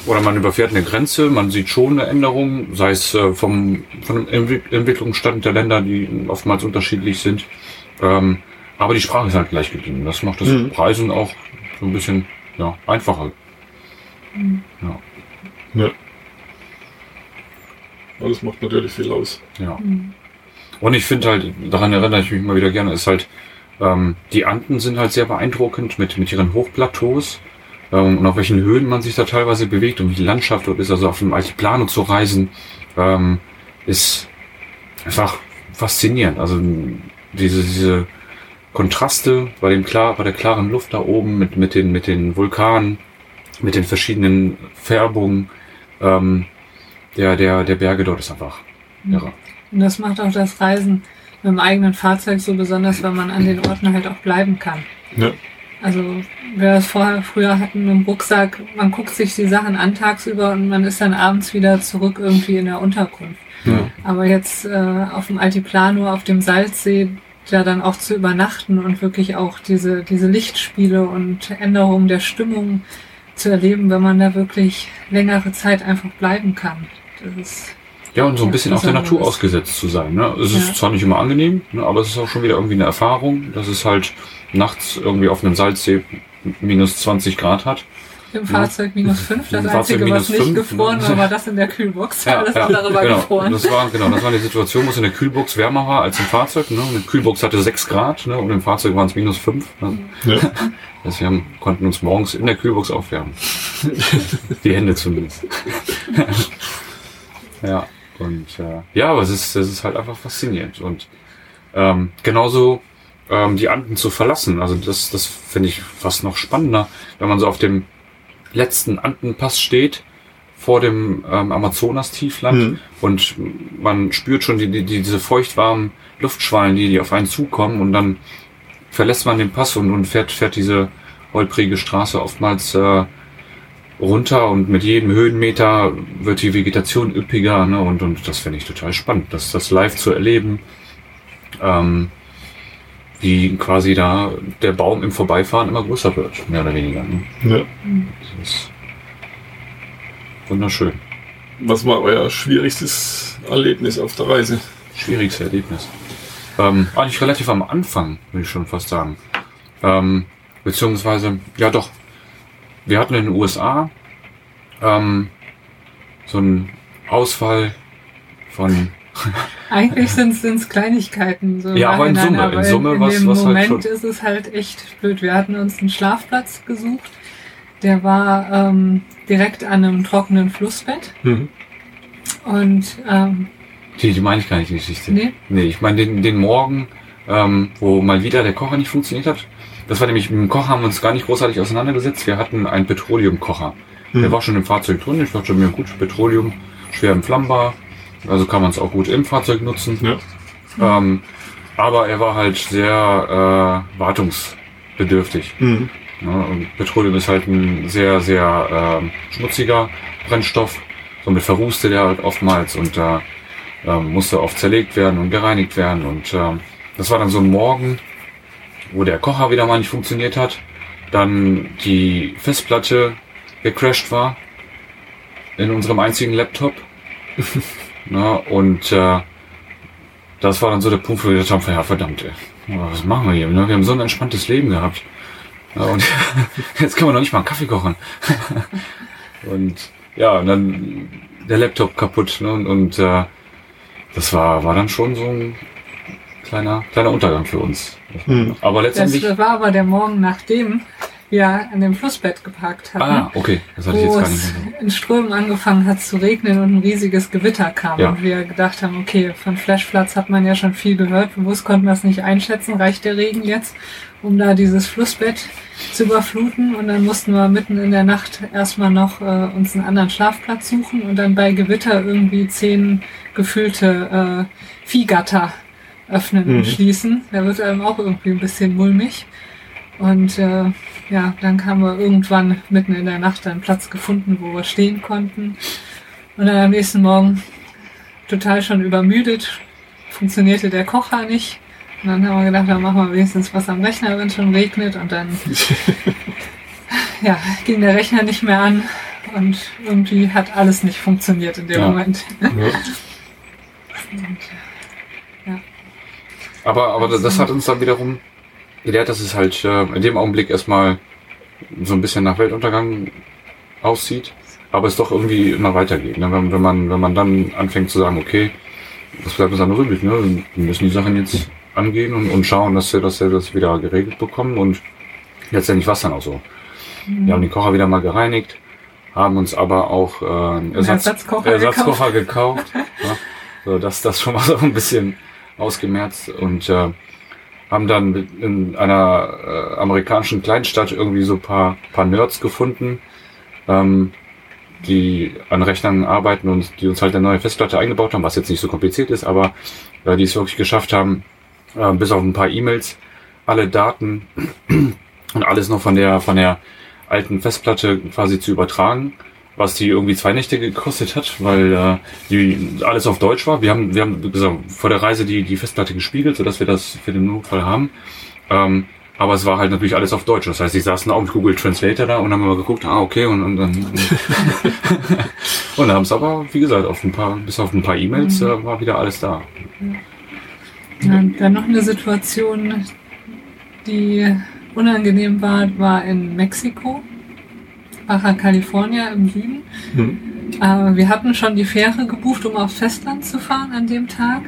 [0.07, 4.71] oder man überfährt eine Grenze, man sieht schon eine Änderung, sei es äh, vom, Entwick-
[4.71, 7.45] Entwicklungsstand der Länder, die oftmals unterschiedlich sind.
[8.01, 8.39] Ähm,
[8.77, 10.03] aber die Sprache ist halt gleich geblieben.
[10.05, 10.71] Das macht das Mhm.
[10.75, 11.29] Reisen auch
[11.79, 12.25] so ein bisschen
[12.57, 13.31] ja, einfacher.
[14.81, 14.99] Ja,
[15.73, 15.89] Ja.
[18.19, 19.41] Ja, das macht natürlich viel aus.
[19.59, 19.77] ja.
[20.81, 23.27] Und ich finde halt, daran erinnere ich mich mal wieder gerne, ist halt,
[23.79, 27.39] ähm, die Anden sind halt sehr beeindruckend mit, mit ihren Hochplateaus
[27.91, 30.79] ähm, und auf welchen Höhen man sich da teilweise bewegt und wie die Landschaft dort
[30.79, 30.91] ist.
[30.91, 32.49] Also auf dem Altiplano zu reisen,
[32.97, 33.39] ähm,
[33.85, 34.29] ist
[35.05, 35.37] einfach
[35.73, 36.39] faszinierend.
[36.39, 36.61] Also
[37.33, 38.07] diese, diese
[38.73, 42.35] Kontraste bei dem klar, bei der klaren Luft da oben mit, mit den, mit den
[42.35, 42.99] Vulkanen,
[43.61, 45.49] mit den verschiedenen Färbungen,
[46.01, 46.45] ähm,
[47.17, 48.59] der, der, der Berge dort ist einfach
[49.09, 49.33] irre.
[49.71, 51.03] Und das macht auch das Reisen
[51.43, 54.83] mit dem eigenen Fahrzeug so besonders, weil man an den Orten halt auch bleiben kann.
[55.15, 55.31] Ja.
[55.81, 56.03] Also
[56.55, 60.67] wir das vorher früher hatten im Rucksack, man guckt sich die Sachen an tagsüber und
[60.67, 63.39] man ist dann abends wieder zurück irgendwie in der Unterkunft.
[63.63, 63.89] Ja.
[64.03, 67.09] Aber jetzt äh, auf dem Altiplano, auf dem Salzsee,
[67.49, 72.81] da dann auch zu übernachten und wirklich auch diese, diese Lichtspiele und Änderungen der Stimmung
[73.35, 76.87] zu erleben, wenn man da wirklich längere Zeit einfach bleiben kann.
[77.23, 77.75] Das ist
[78.19, 78.93] Ja, und so ein Ja, bisschen auf der.
[78.93, 80.13] Natur ausgesetzt zu sein.
[80.13, 80.33] Ne?
[80.43, 80.73] Es ist Ja.
[80.73, 83.67] zwar nicht immer angenehm, ne, aber es ist auch schon wieder irgendwie eine Erfahrung, dass
[83.67, 84.13] es halt
[84.53, 86.03] nachts irgendwie auf einem Salzsee
[86.61, 87.85] minus 20 Grad hat.
[88.31, 89.49] im Fahrzeug minus 5.
[89.49, 91.07] Das Im Fahrzeug Einzige, was minus nicht fünf, gefroren ne?
[91.09, 92.27] war, war das in der Kühlbox.
[92.27, 93.15] Alles andere war genau.
[93.15, 93.51] gefroren.
[93.51, 96.19] Das war, genau, das war die Situation, wo es in der Kühlbox wärmer war als
[96.19, 96.69] im Fahrzeug.
[96.69, 96.79] Ne?
[96.79, 98.37] Und die Kühlbox hatte 6 Grad ne?
[98.37, 99.65] und im Fahrzeug waren es minus 5.
[99.81, 99.97] Ne?
[100.25, 100.37] Ja.
[101.05, 103.33] Also wir haben, konnten uns morgens in der Kühlbox aufwärmen.
[104.65, 105.45] Die Hände zumindest.
[107.61, 107.87] ja,
[108.19, 110.81] und äh, ja, aber es ist, es ist halt einfach faszinierend.
[110.81, 111.07] Und
[111.73, 112.81] ähm, genauso
[113.29, 114.61] ähm, die Anden zu verlassen.
[114.61, 116.87] Also das, das finde ich fast noch spannender,
[117.19, 117.85] wenn man so auf dem
[118.53, 120.03] letzten Andenpass steht
[120.57, 122.79] vor dem ähm, Amazonas-Tiefland Mhm.
[123.01, 123.35] und
[123.81, 127.93] man spürt schon die, die, die, diese feuchtwarmen Luftschwallen, die, die auf einen zukommen und
[127.93, 128.17] dann
[128.91, 130.89] verlässt man den Pass und, und fährt, fährt diese
[131.31, 133.05] holprige Straße oftmals äh,
[133.99, 137.79] runter und mit jedem Höhenmeter wird die Vegetation üppiger ne?
[137.79, 140.59] und, und das finde ich total spannend, das, das live zu erleben.
[141.61, 142.09] Ähm,
[143.21, 144.31] wie quasi da
[144.61, 147.03] der Baum im Vorbeifahren immer größer wird, mehr oder weniger.
[147.03, 147.23] Ne?
[147.43, 147.65] Ja.
[148.39, 148.71] Das ist
[150.47, 150.93] wunderschön.
[151.59, 154.59] Was war euer schwierigstes Erlebnis auf der Reise?
[154.95, 155.89] Schwierigstes Erlebnis.
[156.57, 159.17] Ähm, eigentlich relativ am Anfang, würde ich schon fast sagen.
[159.83, 160.25] Ähm,
[160.63, 161.89] beziehungsweise, ja doch,
[162.89, 163.89] wir hatten in den USA
[164.81, 165.29] ähm,
[166.25, 166.69] so einen
[167.09, 167.73] Ausfall
[168.51, 168.89] von,
[169.69, 171.61] Eigentlich sind es Kleinigkeiten.
[171.61, 173.79] So Ja, aber in Summe- in aber Summe in was- dem was halt Moment schon-
[173.93, 175.21] ist es halt echt blöd.
[175.21, 177.11] Wir hatten uns einen Schlafplatz gesucht.
[177.83, 181.13] Der war ähm, direkt an einem trockenen Flussbett.
[181.23, 181.49] Mhm.
[182.45, 183.47] Und ähm,
[184.01, 185.11] die, die meine ich gar nicht, die Geschichte.
[185.11, 186.87] nee, Nee, ich meine den, den Morgen,
[187.27, 189.45] ähm, wo mal wieder der Kocher nicht funktioniert hat.
[189.89, 192.25] Das war nämlich, mit dem Kocher haben wir uns gar nicht großartig auseinandergesetzt.
[192.27, 193.73] Wir hatten einen Petroleumkocher.
[194.13, 194.31] Der Mhm.
[194.31, 195.21] war schon im Fahrzeug drin.
[195.21, 196.53] Ich dachte mir, gut, Petroleum,
[196.91, 197.73] schwer entflammbar.
[198.27, 199.99] Also kann man es auch gut im Fahrzeug nutzen.
[200.01, 200.97] Ja.
[200.97, 201.21] Ähm,
[201.77, 205.53] aber er war halt sehr äh, wartungsbedürftig.
[205.59, 205.89] Mhm.
[206.21, 209.89] Und Petroleum ist halt ein sehr, sehr ähm, schmutziger
[210.27, 210.77] Brennstoff.
[211.23, 213.21] somit verrußte der halt oftmals und da
[213.85, 216.59] ähm, musste oft zerlegt werden und gereinigt werden und ähm,
[216.97, 217.99] das war dann so ein Morgen,
[218.91, 220.59] wo der Kocher wieder mal nicht funktioniert hat,
[221.11, 223.13] dann die Festplatte
[223.63, 224.37] gecrashed war
[225.57, 226.73] in unserem einzigen Laptop.
[228.05, 229.19] Na, und äh,
[230.39, 232.31] das war dann so der Punkt, wo wir gesagt haben, ja verdammt, ey,
[232.67, 233.47] was machen wir hier?
[233.47, 233.67] Ne?
[233.67, 235.01] Wir haben so ein entspanntes Leben gehabt.
[235.75, 236.03] Und
[236.79, 237.95] jetzt können wir noch nicht mal einen Kaffee kochen.
[239.43, 241.09] und ja, und dann
[241.47, 242.37] der Laptop kaputt.
[242.41, 242.51] Ne?
[242.51, 243.25] Und, und äh,
[244.15, 245.55] das war, war dann schon so ein
[246.49, 247.97] kleiner, kleiner Untergang für uns.
[248.25, 248.55] Hm.
[248.61, 249.21] Aber letztendlich.
[249.21, 250.81] Das war aber der Morgen nachdem
[251.29, 253.03] wir an dem Flussbett geparkt hatten.
[253.03, 253.61] Ah, okay.
[253.75, 254.81] Das hatte ich jetzt gar nicht mehr.
[254.81, 257.99] in Strömen angefangen hat zu regnen und ein riesiges Gewitter kam.
[257.99, 258.09] Ja.
[258.09, 261.35] Und wir gedacht haben, okay, von Flashplatz hat man ja schon viel gehört.
[261.35, 262.75] Bewusst konnten wir es nicht einschätzen.
[262.75, 263.75] Reicht der Regen jetzt,
[264.23, 265.47] um da dieses Flussbett
[265.93, 266.73] zu überfluten?
[266.73, 270.69] Und dann mussten wir mitten in der Nacht erstmal noch äh, uns einen anderen Schlafplatz
[270.69, 273.03] suchen und dann bei Gewitter irgendwie zehn
[273.35, 275.53] gefüllte äh, Viehgatter
[276.09, 276.57] öffnen mhm.
[276.57, 277.21] und schließen.
[277.31, 279.25] Da wird einem auch irgendwie ein bisschen mulmig.
[279.99, 280.65] Und äh,
[281.09, 285.01] ja, dann haben wir irgendwann mitten in der Nacht einen Platz gefunden, wo wir stehen
[285.01, 285.57] konnten.
[286.37, 287.43] Und dann am nächsten Morgen
[288.29, 289.59] total schon übermüdet,
[290.09, 291.59] funktionierte der Kocher nicht.
[292.01, 294.55] Und dann haben wir gedacht, dann machen wir wenigstens was am Rechner, wenn es schon
[294.55, 294.95] regnet.
[294.95, 295.27] Und dann
[297.21, 298.83] ja, ging der Rechner nicht mehr an.
[299.35, 301.87] Und irgendwie hat alles nicht funktioniert in dem ja.
[301.87, 302.25] Moment.
[302.39, 302.49] Ja.
[304.11, 304.37] Und.
[306.69, 308.19] Aber, aber das hat uns dann wiederum
[308.83, 310.99] gelehrt, dass es halt äh, in dem Augenblick erstmal
[311.83, 313.09] so ein bisschen nach Weltuntergang
[313.81, 314.33] aussieht,
[314.71, 316.19] aber es doch irgendwie immer weitergeht.
[316.19, 316.31] Ne?
[316.31, 318.51] Wenn, wenn, man, wenn man dann anfängt zu sagen, okay,
[319.23, 320.03] was bleibt uns an übrig?
[320.03, 320.43] Ne?
[320.55, 323.79] Wir müssen die Sachen jetzt angehen und, und schauen, dass wir, dass wir das wieder
[323.79, 324.79] geregelt bekommen und
[325.49, 326.39] letztendlich war es dann auch so.
[327.07, 327.25] Mhm.
[327.25, 328.57] Wir haben die Kocher wieder mal gereinigt,
[329.15, 332.71] haben uns aber auch äh, einen Ersatz, Ersatzkocher, Ersatzkocher gekauft.
[332.71, 333.17] gekauft ja?
[333.65, 335.17] so, dass das schon mal so ein bisschen
[335.59, 336.89] ausgemerzt und äh,
[337.69, 342.99] haben dann in einer äh, amerikanischen Kleinstadt irgendwie so paar, paar Nerds gefunden,
[343.67, 344.11] ähm,
[344.87, 348.49] die an Rechnern arbeiten und die uns halt eine neue Festplatte eingebaut haben, was jetzt
[348.49, 349.53] nicht so kompliziert ist, aber
[350.05, 351.23] äh, die es wirklich geschafft haben,
[351.75, 352.97] äh, bis auf ein paar E-Mails
[353.45, 354.27] alle Daten
[355.33, 356.59] und alles noch von der von der
[357.07, 359.13] alten Festplatte quasi zu übertragen
[359.59, 361.97] was die irgendwie zwei Nächte gekostet hat, weil äh,
[362.29, 363.61] die alles auf Deutsch war.
[363.61, 366.97] Wir haben, wir haben gesagt, vor der Reise die, die Festplatte gespiegelt, sodass wir das
[367.03, 367.89] für den Notfall haben.
[368.49, 368.85] Ähm,
[369.17, 370.47] aber es war halt natürlich alles auf Deutsch.
[370.47, 373.25] Das heißt, ich saßen auch mit Google Translator da und haben mal geguckt, ah, okay,
[373.25, 373.85] und, und dann.
[375.75, 378.63] und haben es aber, wie gesagt, auf ein paar, bis auf ein paar E-Mails äh,
[378.63, 379.41] war wieder alles da.
[381.01, 382.85] Ja, dann noch eine Situation,
[383.85, 384.33] die
[384.73, 387.03] unangenehm war, war in Mexiko.
[388.09, 389.61] Baja California im Süden.
[389.93, 390.17] Mhm.
[390.59, 394.41] Äh, wir hatten schon die Fähre gebucht, um aufs Festland zu fahren an dem Tag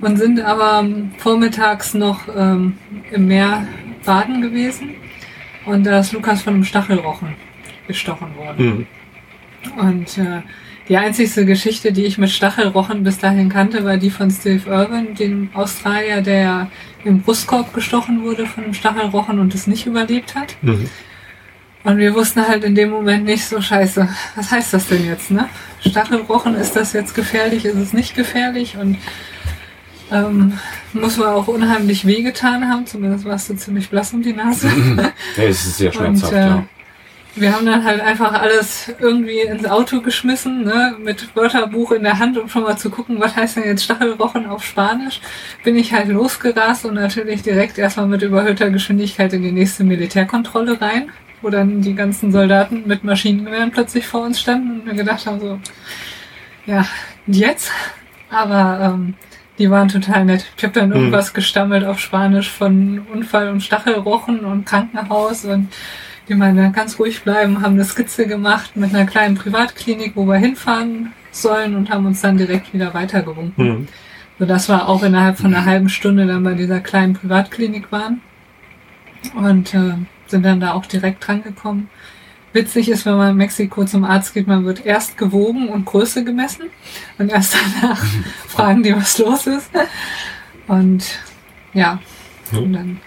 [0.00, 0.84] und sind aber
[1.18, 2.74] vormittags noch ähm,
[3.12, 3.64] im Meer
[4.04, 4.90] baden gewesen
[5.66, 7.28] und da ist Lukas von einem Stachelrochen
[7.86, 8.66] gestochen worden.
[8.66, 9.78] Mhm.
[9.78, 10.42] Und äh,
[10.88, 15.14] die einzigste Geschichte, die ich mit Stachelrochen bis dahin kannte, war die von Steve Irwin,
[15.14, 16.70] dem Australier, der
[17.04, 20.56] im Brustkorb gestochen wurde von einem Stachelrochen und es nicht überlebt hat.
[20.62, 20.88] Mhm.
[21.86, 25.30] Und wir wussten halt in dem Moment nicht so scheiße, was heißt das denn jetzt,
[25.30, 25.48] ne?
[25.88, 28.76] Stachelrochen, ist das jetzt gefährlich, ist es nicht gefährlich?
[28.76, 28.98] Und
[30.10, 30.54] ähm,
[30.92, 34.68] muss man auch unheimlich wehgetan haben, zumindest warst du ziemlich blass um die Nase.
[35.36, 36.64] ja, es ist sehr schmerzhaft, Und, äh, ja.
[37.36, 42.18] Wir haben dann halt einfach alles irgendwie ins Auto geschmissen, ne, mit Wörterbuch in der
[42.18, 45.20] Hand, um schon mal zu gucken, was heißt denn jetzt Stachelrochen auf Spanisch.
[45.62, 50.80] Bin ich halt losgerast und natürlich direkt erstmal mit überhöhter Geschwindigkeit in die nächste Militärkontrolle
[50.80, 55.26] rein wo dann die ganzen Soldaten mit Maschinengewehren plötzlich vor uns standen und wir gedacht
[55.26, 55.60] haben so,
[56.66, 56.86] ja,
[57.26, 57.70] jetzt?
[58.30, 59.14] Aber ähm,
[59.58, 60.46] die waren total nett.
[60.56, 60.96] Ich habe dann hm.
[60.96, 65.68] irgendwas gestammelt auf Spanisch von Unfall und Stachelrochen und Krankenhaus und
[66.28, 70.36] die meinen, ganz ruhig bleiben, haben eine Skizze gemacht mit einer kleinen Privatklinik, wo wir
[70.36, 73.66] hinfahren sollen und haben uns dann direkt wieder weitergewunken.
[73.66, 73.88] Mhm.
[74.38, 78.20] So dass wir auch innerhalb von einer halben Stunde dann bei dieser kleinen Privatklinik waren.
[79.34, 79.94] Und äh,
[80.30, 81.88] sind dann da auch direkt dran gekommen.
[82.52, 86.24] Witzig ist, wenn man in Mexiko zum Arzt geht, man wird erst gewogen und Größe
[86.24, 86.70] gemessen
[87.18, 88.02] und erst danach
[88.48, 89.70] fragen die, was los ist.
[90.66, 91.04] Und
[91.74, 92.00] ja,
[92.52, 93.00] und dann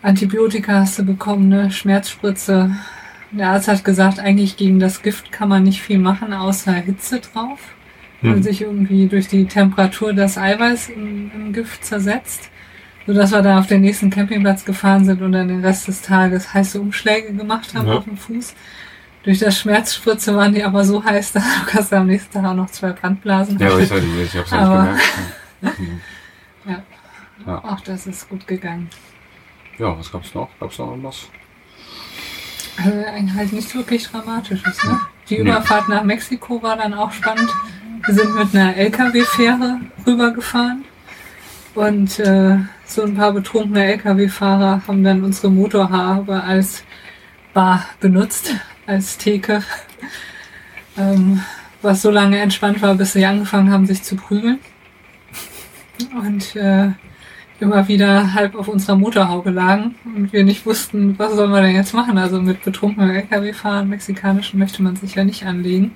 [0.00, 2.74] Antibiotika hast du bekommen, eine Schmerzspritze.
[3.30, 7.20] Der Arzt hat gesagt, eigentlich gegen das Gift kann man nicht viel machen, außer Hitze
[7.20, 7.60] drauf,
[8.20, 8.42] weil hm.
[8.42, 12.51] sich irgendwie durch die Temperatur das Eiweiß im, im Gift zersetzt
[13.06, 16.52] sodass wir da auf den nächsten Campingplatz gefahren sind und dann den Rest des Tages
[16.54, 17.94] heiße Umschläge gemacht haben ja.
[17.94, 18.54] auf dem Fuß.
[19.24, 22.70] durch das Schmerzspritze waren die aber so heiß, dass Lukas am nächsten Tag auch noch
[22.70, 23.84] zwei Brandblasen Ja, aber hatte.
[23.84, 25.02] ich, halt, ich hab's halt Aber- gemerkt.
[26.64, 26.82] Ja.
[27.44, 27.58] Ja.
[27.64, 28.88] Auch das ist gut gegangen.
[29.78, 30.48] Ja, was gab's noch?
[30.60, 31.28] Gab's noch irgendwas?
[32.76, 34.84] Also eigentlich halt nichts wirklich Dramatisches.
[34.84, 35.00] Ne?
[35.28, 35.50] Die Nee.
[35.50, 37.48] Überfahrt nach Mexiko war dann auch spannend.
[38.06, 40.84] Wir sind mit einer LKW-Fähre rübergefahren
[41.74, 42.58] und äh,
[42.94, 46.84] so ein paar betrunkene LKW-Fahrer haben dann unsere Motorhaube als
[47.54, 48.54] Bar benutzt,
[48.86, 49.62] als Theke,
[50.96, 51.42] ähm,
[51.82, 54.58] was so lange entspannt war, bis sie angefangen haben, sich zu prügeln.
[56.14, 56.90] Und äh,
[57.60, 61.76] immer wieder halb auf unserer Motorhaube lagen und wir nicht wussten, was sollen wir denn
[61.76, 62.18] jetzt machen.
[62.18, 65.92] Also mit betrunkenen LKW-Fahrern, mexikanischen, möchte man sich ja nicht anlegen.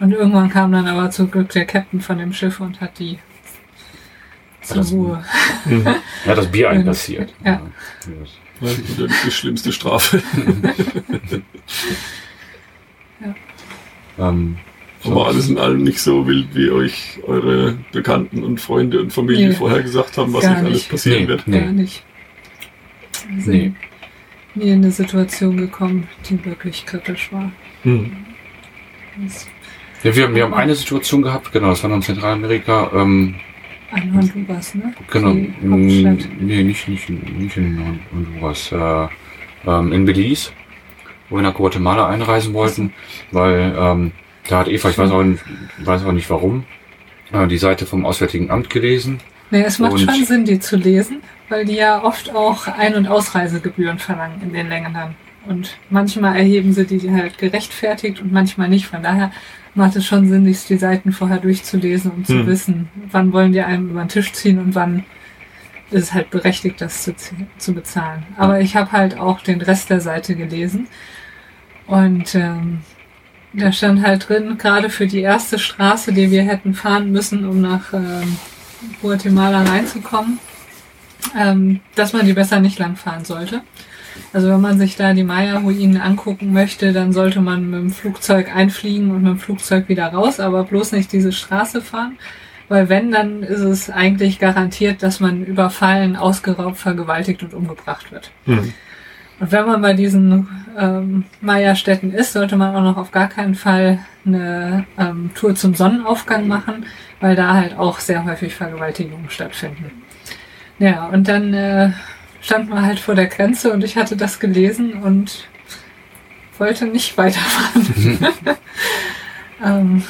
[0.00, 3.18] Und irgendwann kam dann aber zum Glück der Captain von dem Schiff und hat die
[4.68, 5.24] zur das- Ruhe.
[6.26, 7.32] Ja, das Bier einkassiert.
[7.44, 7.60] Ja.
[8.60, 10.22] Ja, die, die schlimmste Strafe.
[14.18, 14.56] Ähm,
[15.04, 19.48] Aber alles in allem nicht so wild, wie euch eure Bekannten und Freunde und Familie
[19.50, 19.54] Nee.
[19.54, 21.28] vorher gesagt haben, was Gar nicht alles passieren Nee.
[21.28, 21.44] wird.
[21.46, 22.04] Gar nicht.
[23.30, 23.72] Wir sind Nee.
[24.56, 27.52] nie in eine Situation gekommen, die wirklich kritisch war.
[27.82, 28.10] Hm.
[30.02, 33.36] Ja, wir, haben- wir haben eine Situation gehabt, genau, das war noch in Zentralamerika, ähm,
[33.90, 34.94] an Honduras, ne?
[35.10, 36.40] genau, in, Hauptstadt.
[36.40, 39.08] nee, nicht, nicht, nicht in Honduras, äh,
[39.66, 40.50] ähm, in Belize,
[41.28, 42.92] wo wir nach Guatemala einreisen wollten,
[43.32, 44.12] weil ähm,
[44.48, 45.42] da hat Eva, ich weiß auch nicht,
[45.78, 46.64] weiß auch nicht warum,
[47.32, 49.20] äh, die Seite vom Auswärtigen Amt gelesen.
[49.50, 53.08] Nee, es macht schon Sinn, die zu lesen, weil die ja oft auch Ein- und
[53.08, 55.14] Ausreisegebühren verlangen in den Ländern.
[55.48, 58.86] Und manchmal erheben sie die halt gerechtfertigt und manchmal nicht.
[58.86, 59.32] Von daher
[59.74, 62.46] macht es schon Sinn, sich die Seiten vorher durchzulesen, um zu Hm.
[62.46, 65.04] wissen, wann wollen die einem über den Tisch ziehen und wann
[65.90, 67.14] ist es halt berechtigt, das zu,
[67.56, 68.24] zu bezahlen.
[68.36, 70.86] Aber ich habe halt auch den Rest der Seite gelesen
[71.86, 72.80] und ähm,
[73.54, 77.62] da stand halt drin, gerade für die erste Straße, die wir hätten fahren müssen, um
[77.62, 78.36] nach ähm,
[79.00, 80.38] Guatemala reinzukommen,
[81.34, 83.62] ähm, dass man die besser nicht langfahren sollte.
[84.32, 88.54] Also wenn man sich da die Maya-Ruinen angucken möchte, dann sollte man mit dem Flugzeug
[88.54, 92.18] einfliegen und mit dem Flugzeug wieder raus, aber bloß nicht diese Straße fahren.
[92.68, 98.30] Weil wenn, dann ist es eigentlich garantiert, dass man überfallen, ausgeraubt, vergewaltigt und umgebracht wird.
[98.44, 98.74] Hm.
[99.40, 103.54] Und wenn man bei diesen ähm, Maya-Städten ist, sollte man auch noch auf gar keinen
[103.54, 106.86] Fall eine ähm, Tour zum Sonnenaufgang machen,
[107.20, 110.02] weil da halt auch sehr häufig Vergewaltigungen stattfinden.
[110.78, 111.90] Ja, und dann äh,
[112.40, 115.48] stand man halt vor der Grenze und ich hatte das gelesen und
[116.58, 118.18] wollte nicht weiterfahren.
[119.64, 120.02] ähm,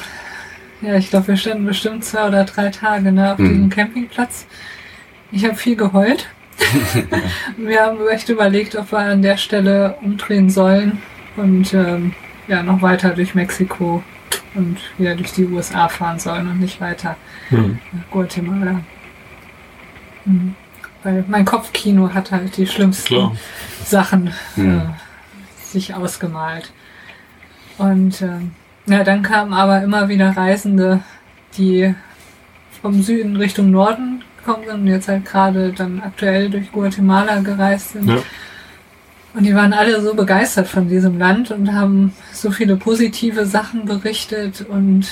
[0.81, 3.49] ja, ich glaube, wir standen bestimmt zwei oder drei Tage ne, auf Mhm.
[3.49, 4.45] diesem Campingplatz.
[5.31, 6.27] Ich habe viel geheult.
[7.57, 11.01] Wir haben echt überlegt, ob wir an der Stelle umdrehen sollen
[11.37, 12.13] und ähm,
[12.49, 14.03] ja, noch weiter durch Mexiko
[14.55, 17.15] und wieder durch die USA fahren sollen und nicht weiter
[17.47, 17.79] Hm.
[17.93, 18.81] nach Guatemala.
[20.25, 20.53] Mhm.
[21.09, 23.35] Weil mein Kopfkino hat halt die schlimmsten Klar.
[23.83, 24.77] Sachen Mhm.
[24.77, 26.71] äh, sich ausgemalt.
[27.79, 28.51] Und ähm,
[28.85, 30.99] ja, dann kamen aber immer wieder Reisende,
[31.57, 31.95] die
[32.81, 37.93] vom Süden Richtung Norden gekommen sind und jetzt halt gerade dann aktuell durch Guatemala gereist
[37.93, 38.07] sind.
[38.07, 38.17] Ja.
[39.33, 43.85] Und die waren alle so begeistert von diesem Land und haben so viele positive Sachen
[43.85, 45.07] berichtet und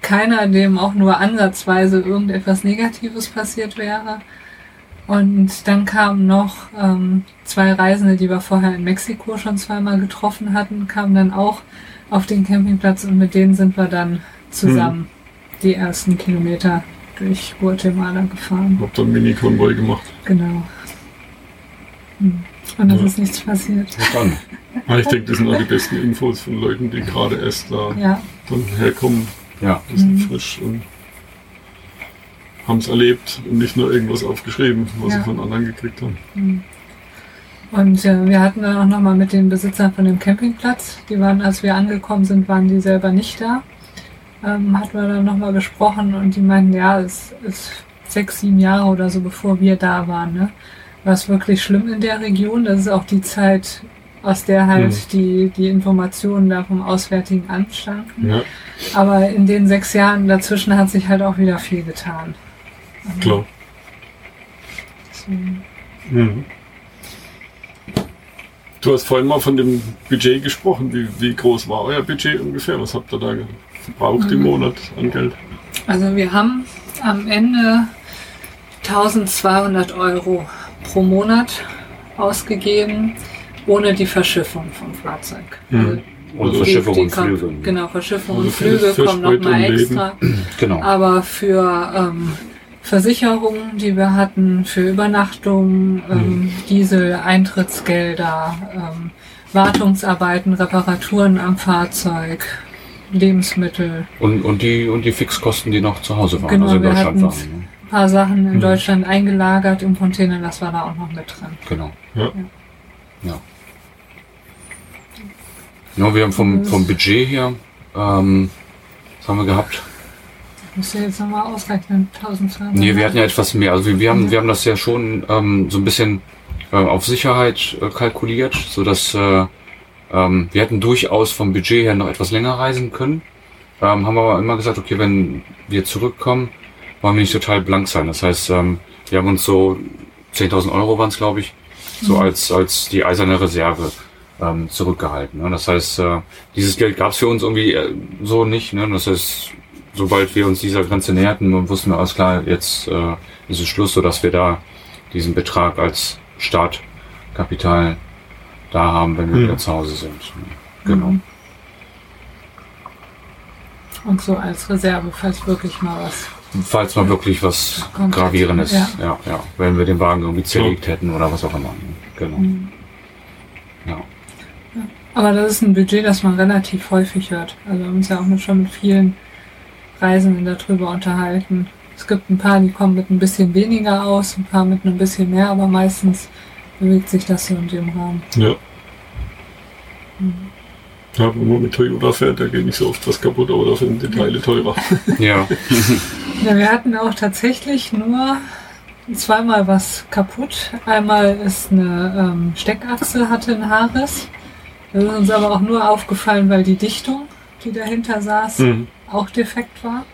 [0.00, 4.20] keiner, dem auch nur ansatzweise irgendetwas Negatives passiert wäre.
[5.10, 10.52] Und dann kamen noch ähm, zwei Reisende, die wir vorher in Mexiko schon zweimal getroffen
[10.54, 11.62] hatten, kamen dann auch
[12.10, 14.20] auf den Campingplatz und mit denen sind wir dann
[14.50, 15.08] zusammen
[15.64, 16.84] die ersten Kilometer
[17.18, 18.78] durch Guatemala gefahren.
[18.80, 20.04] Hab dann Mini-Konvoi gemacht.
[20.26, 20.62] Genau.
[22.20, 22.44] Hm.
[22.78, 23.06] Und es Ja.
[23.06, 23.88] ist nichts passiert.
[24.14, 24.32] Dann.
[24.86, 27.92] Ja, ich denke, das sind auch die besten Infos von Leuten, die gerade erst da
[27.98, 29.26] Ja, dann herkommen,
[29.60, 29.82] Ja.
[29.92, 30.18] die sind Mhm.
[30.20, 30.82] frisch und
[32.70, 35.18] haben es erlebt und nicht nur irgendwas aufgeschrieben, was Ja.
[35.18, 36.16] sie von anderen gekriegt haben.
[36.34, 36.62] Hm.
[37.72, 41.40] Und äh, wir hatten dann auch nochmal mit den Besitzern von dem Campingplatz, die waren,
[41.40, 43.62] als wir angekommen sind, waren die selber nicht da.
[44.44, 48.88] Ähm, hatten wir dann nochmal gesprochen und die meinten, ja, es ist sechs, sieben Jahre
[48.88, 50.32] oder so, bevor wir da waren.
[50.32, 50.48] Ne?
[51.04, 52.64] War es wirklich schlimm in der Region.
[52.64, 53.82] Das ist auch die Zeit,
[54.22, 55.00] aus der halt Hm.
[55.12, 58.28] die, die Informationen da vom Auswärtigen Amt standen.
[58.30, 58.42] Ja,
[58.94, 62.34] Aber in den sechs Jahren dazwischen hat sich halt auch wieder viel getan.
[63.20, 63.44] Klar.
[65.10, 65.64] deswegen-
[66.10, 66.44] Mhm.
[68.80, 70.92] Du hast vorhin mal von dem Budget gesprochen.
[70.92, 72.80] Wie, wie groß war euer Budget ungefähr?
[72.80, 73.34] Was habt ihr da
[73.84, 74.44] verbraucht im Mhm.
[74.44, 75.34] Monat an Geld?
[75.86, 76.64] Also wir haben
[77.02, 77.86] am Ende
[78.82, 80.46] 1200 Euro
[80.82, 81.62] pro Monat
[82.16, 83.14] ausgegeben,
[83.66, 85.44] ohne die Verschiffung vom Fahrzeug.
[85.68, 85.78] Mhm.
[86.38, 87.54] Also Und Verschiffung Die und kommt- Flüge.
[87.62, 90.12] Genau, Verschiffung Also und Flüge kommen nochmal extra.
[90.58, 90.80] Genau.
[90.82, 92.32] Aber für ähm,
[93.00, 99.12] Versicherungen, die wir hatten, für Übernachtung, ähm, Diesel, Eintrittsgelder, ähm,
[99.52, 102.44] Wartungsarbeiten, Reparaturen am Fahrzeug,
[103.12, 106.82] Lebensmittel, Und, und, die, und die Fixkosten, die noch zu Hause waren, Genau, also in
[106.82, 107.28] Deutschland waren.
[107.38, 107.68] Ne?
[107.84, 108.60] ein paar Sachen in Mhm.
[108.60, 111.50] Deutschland eingelagert im Container, das war da auch noch mit drin.
[111.68, 111.90] Genau.
[112.16, 112.32] Ja.
[113.22, 113.34] Ja.
[115.96, 117.52] Ja, wir haben vom, vom Budget her,
[117.94, 118.50] ähm,
[119.20, 119.80] was haben wir gehabt?
[120.76, 122.74] Müsst ihr jetzt nochmal ausrechnen, 1200.
[122.74, 123.72] Nee, wir hatten ja etwas mehr.
[123.72, 124.30] Also wir, wir haben, Mhm.
[124.30, 126.22] wir haben das ja schon ähm, so ein bisschen
[126.72, 129.46] äh, auf Sicherheit äh, kalkuliert, so dass äh,
[130.12, 133.22] ähm, wir hätten durchaus vom Budget her noch etwas länger reisen können.
[133.82, 136.50] Ähm, haben aber immer gesagt, okay, wenn wir zurückkommen,
[137.02, 138.06] wollen wir nicht total blank sein.
[138.06, 138.78] Das heißt, ähm,
[139.08, 139.78] wir haben uns so
[140.34, 141.52] 10.000 Euro waren es, glaube ich,
[142.02, 143.90] so als als die eiserne Reserve
[144.40, 145.42] ähm, zurückgehalten.
[145.42, 145.50] Ne?
[145.50, 146.20] Das heißt, äh,
[146.54, 148.72] dieses Geld gab es für uns irgendwie äh, so nicht.
[148.72, 148.88] Ne?
[148.90, 149.50] Das heißt,
[149.94, 153.12] sobald wir uns dieser Grenze näherten, wussten wir alles klar, jetzt äh,
[153.48, 154.58] ist es Schluss, sodass wir da
[155.12, 157.96] diesen Betrag als Startkapital
[158.70, 159.42] da haben, wenn wir Mhm.
[159.44, 160.32] wieder zu Hause sind.
[160.84, 161.06] Genau.
[161.08, 161.22] Mhm.
[164.04, 166.26] Und so als Reserve, falls wirklich mal was.
[166.64, 168.14] Falls mal wirklich was Kommt.
[168.14, 168.88] Gravierendes, Ja.
[168.98, 169.18] ja.
[169.26, 171.74] Ja, wenn wir den Wagen irgendwie zerlegt hätten oder was auch immer.
[172.16, 172.38] Genau.
[172.38, 172.68] Mhm.
[173.86, 174.00] Ja.
[175.14, 177.56] Aber das ist ein Budget, das man relativ häufig hört.
[177.66, 179.16] Also wir haben uns ja auch schon mit vielen
[180.00, 181.66] Reisenden darüber unterhalten.
[181.96, 184.96] Es gibt ein paar, die kommen mit ein bisschen weniger aus, ein paar mit ein
[184.96, 186.28] bisschen mehr, aber meistens
[186.78, 188.22] bewegt sich das so in dem Rahmen.
[188.36, 188.54] Ja.
[190.18, 190.34] Mhm.
[191.16, 193.88] Ja, wenn man mit Toyota fährt, da geht nicht so oft was kaputt, aber dafür
[193.88, 194.74] sind die Teile teurer.
[195.18, 195.46] ja.
[196.42, 198.38] Ja, wir hatten auch tatsächlich nur
[199.12, 200.70] zweimal was kaputt.
[200.86, 204.26] Einmal ist eine ähm, Steckachse hatte ein Haarriss.
[204.94, 207.28] Das ist uns aber auch nur aufgefallen, weil die Dichtung,
[207.62, 208.86] die dahinter saß, Mhm.
[209.10, 210.04] Auch defekt war.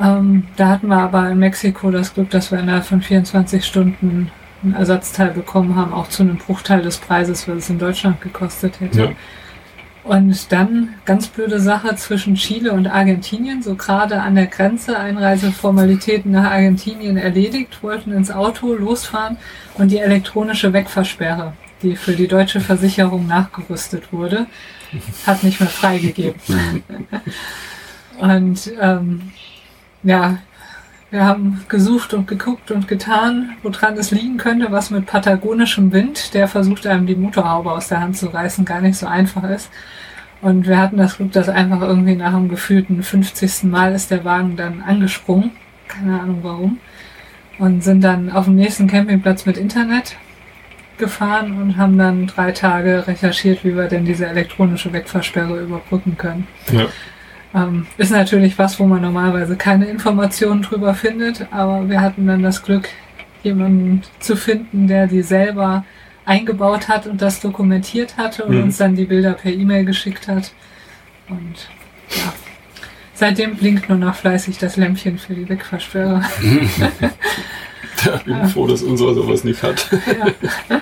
[0.00, 4.30] Ähm, da hatten wir aber in Mexiko das Glück, dass wir innerhalb von 24 Stunden
[4.62, 8.80] ein Ersatzteil bekommen haben, auch zu einem Bruchteil des Preises, was es in Deutschland gekostet
[8.80, 9.00] hätte.
[9.00, 9.12] Ja.
[10.02, 16.32] Und dann ganz blöde Sache zwischen Chile und Argentinien, so gerade an der Grenze, Einreiseformalitäten
[16.32, 19.36] nach Argentinien erledigt, wollten ins Auto losfahren
[19.74, 24.46] und die elektronische Wegversperre, die für die deutsche Versicherung nachgerüstet wurde,
[25.26, 26.40] hat nicht mehr freigegeben.
[28.20, 29.32] Und ähm,
[30.02, 30.38] ja,
[31.10, 36.34] wir haben gesucht und geguckt und getan, woran es liegen könnte, was mit patagonischem Wind,
[36.34, 39.70] der versucht einem die Motorhaube aus der Hand zu reißen, gar nicht so einfach ist.
[40.40, 43.64] Und wir hatten das Glück, dass einfach irgendwie nach dem gefühlten 50.
[43.64, 45.50] Mal ist der Wagen dann angesprungen.
[45.88, 46.78] Keine Ahnung warum.
[47.58, 50.16] Und sind dann auf dem nächsten Campingplatz mit Internet
[50.96, 56.46] gefahren und haben dann drei Tage recherchiert, wie wir denn diese elektronische Wegversperre überbrücken können.
[56.70, 56.86] Ja.
[57.54, 62.42] Ähm, ist natürlich was, wo man normalerweise keine Informationen drüber findet, aber wir hatten dann
[62.42, 62.88] das Glück,
[63.42, 65.84] jemanden zu finden, der die selber
[66.26, 68.62] eingebaut hat und das dokumentiert hatte und Mhm.
[68.64, 70.52] uns dann die Bilder per E-Mail geschickt hat.
[71.28, 71.68] Und
[72.10, 72.32] ja,
[73.14, 76.22] seitdem blinkt nur noch fleißig das Lämpchen für die Wegversperre.
[78.06, 79.90] Ja, bin froh, dass unser sowas nicht hat.
[80.70, 80.80] ja.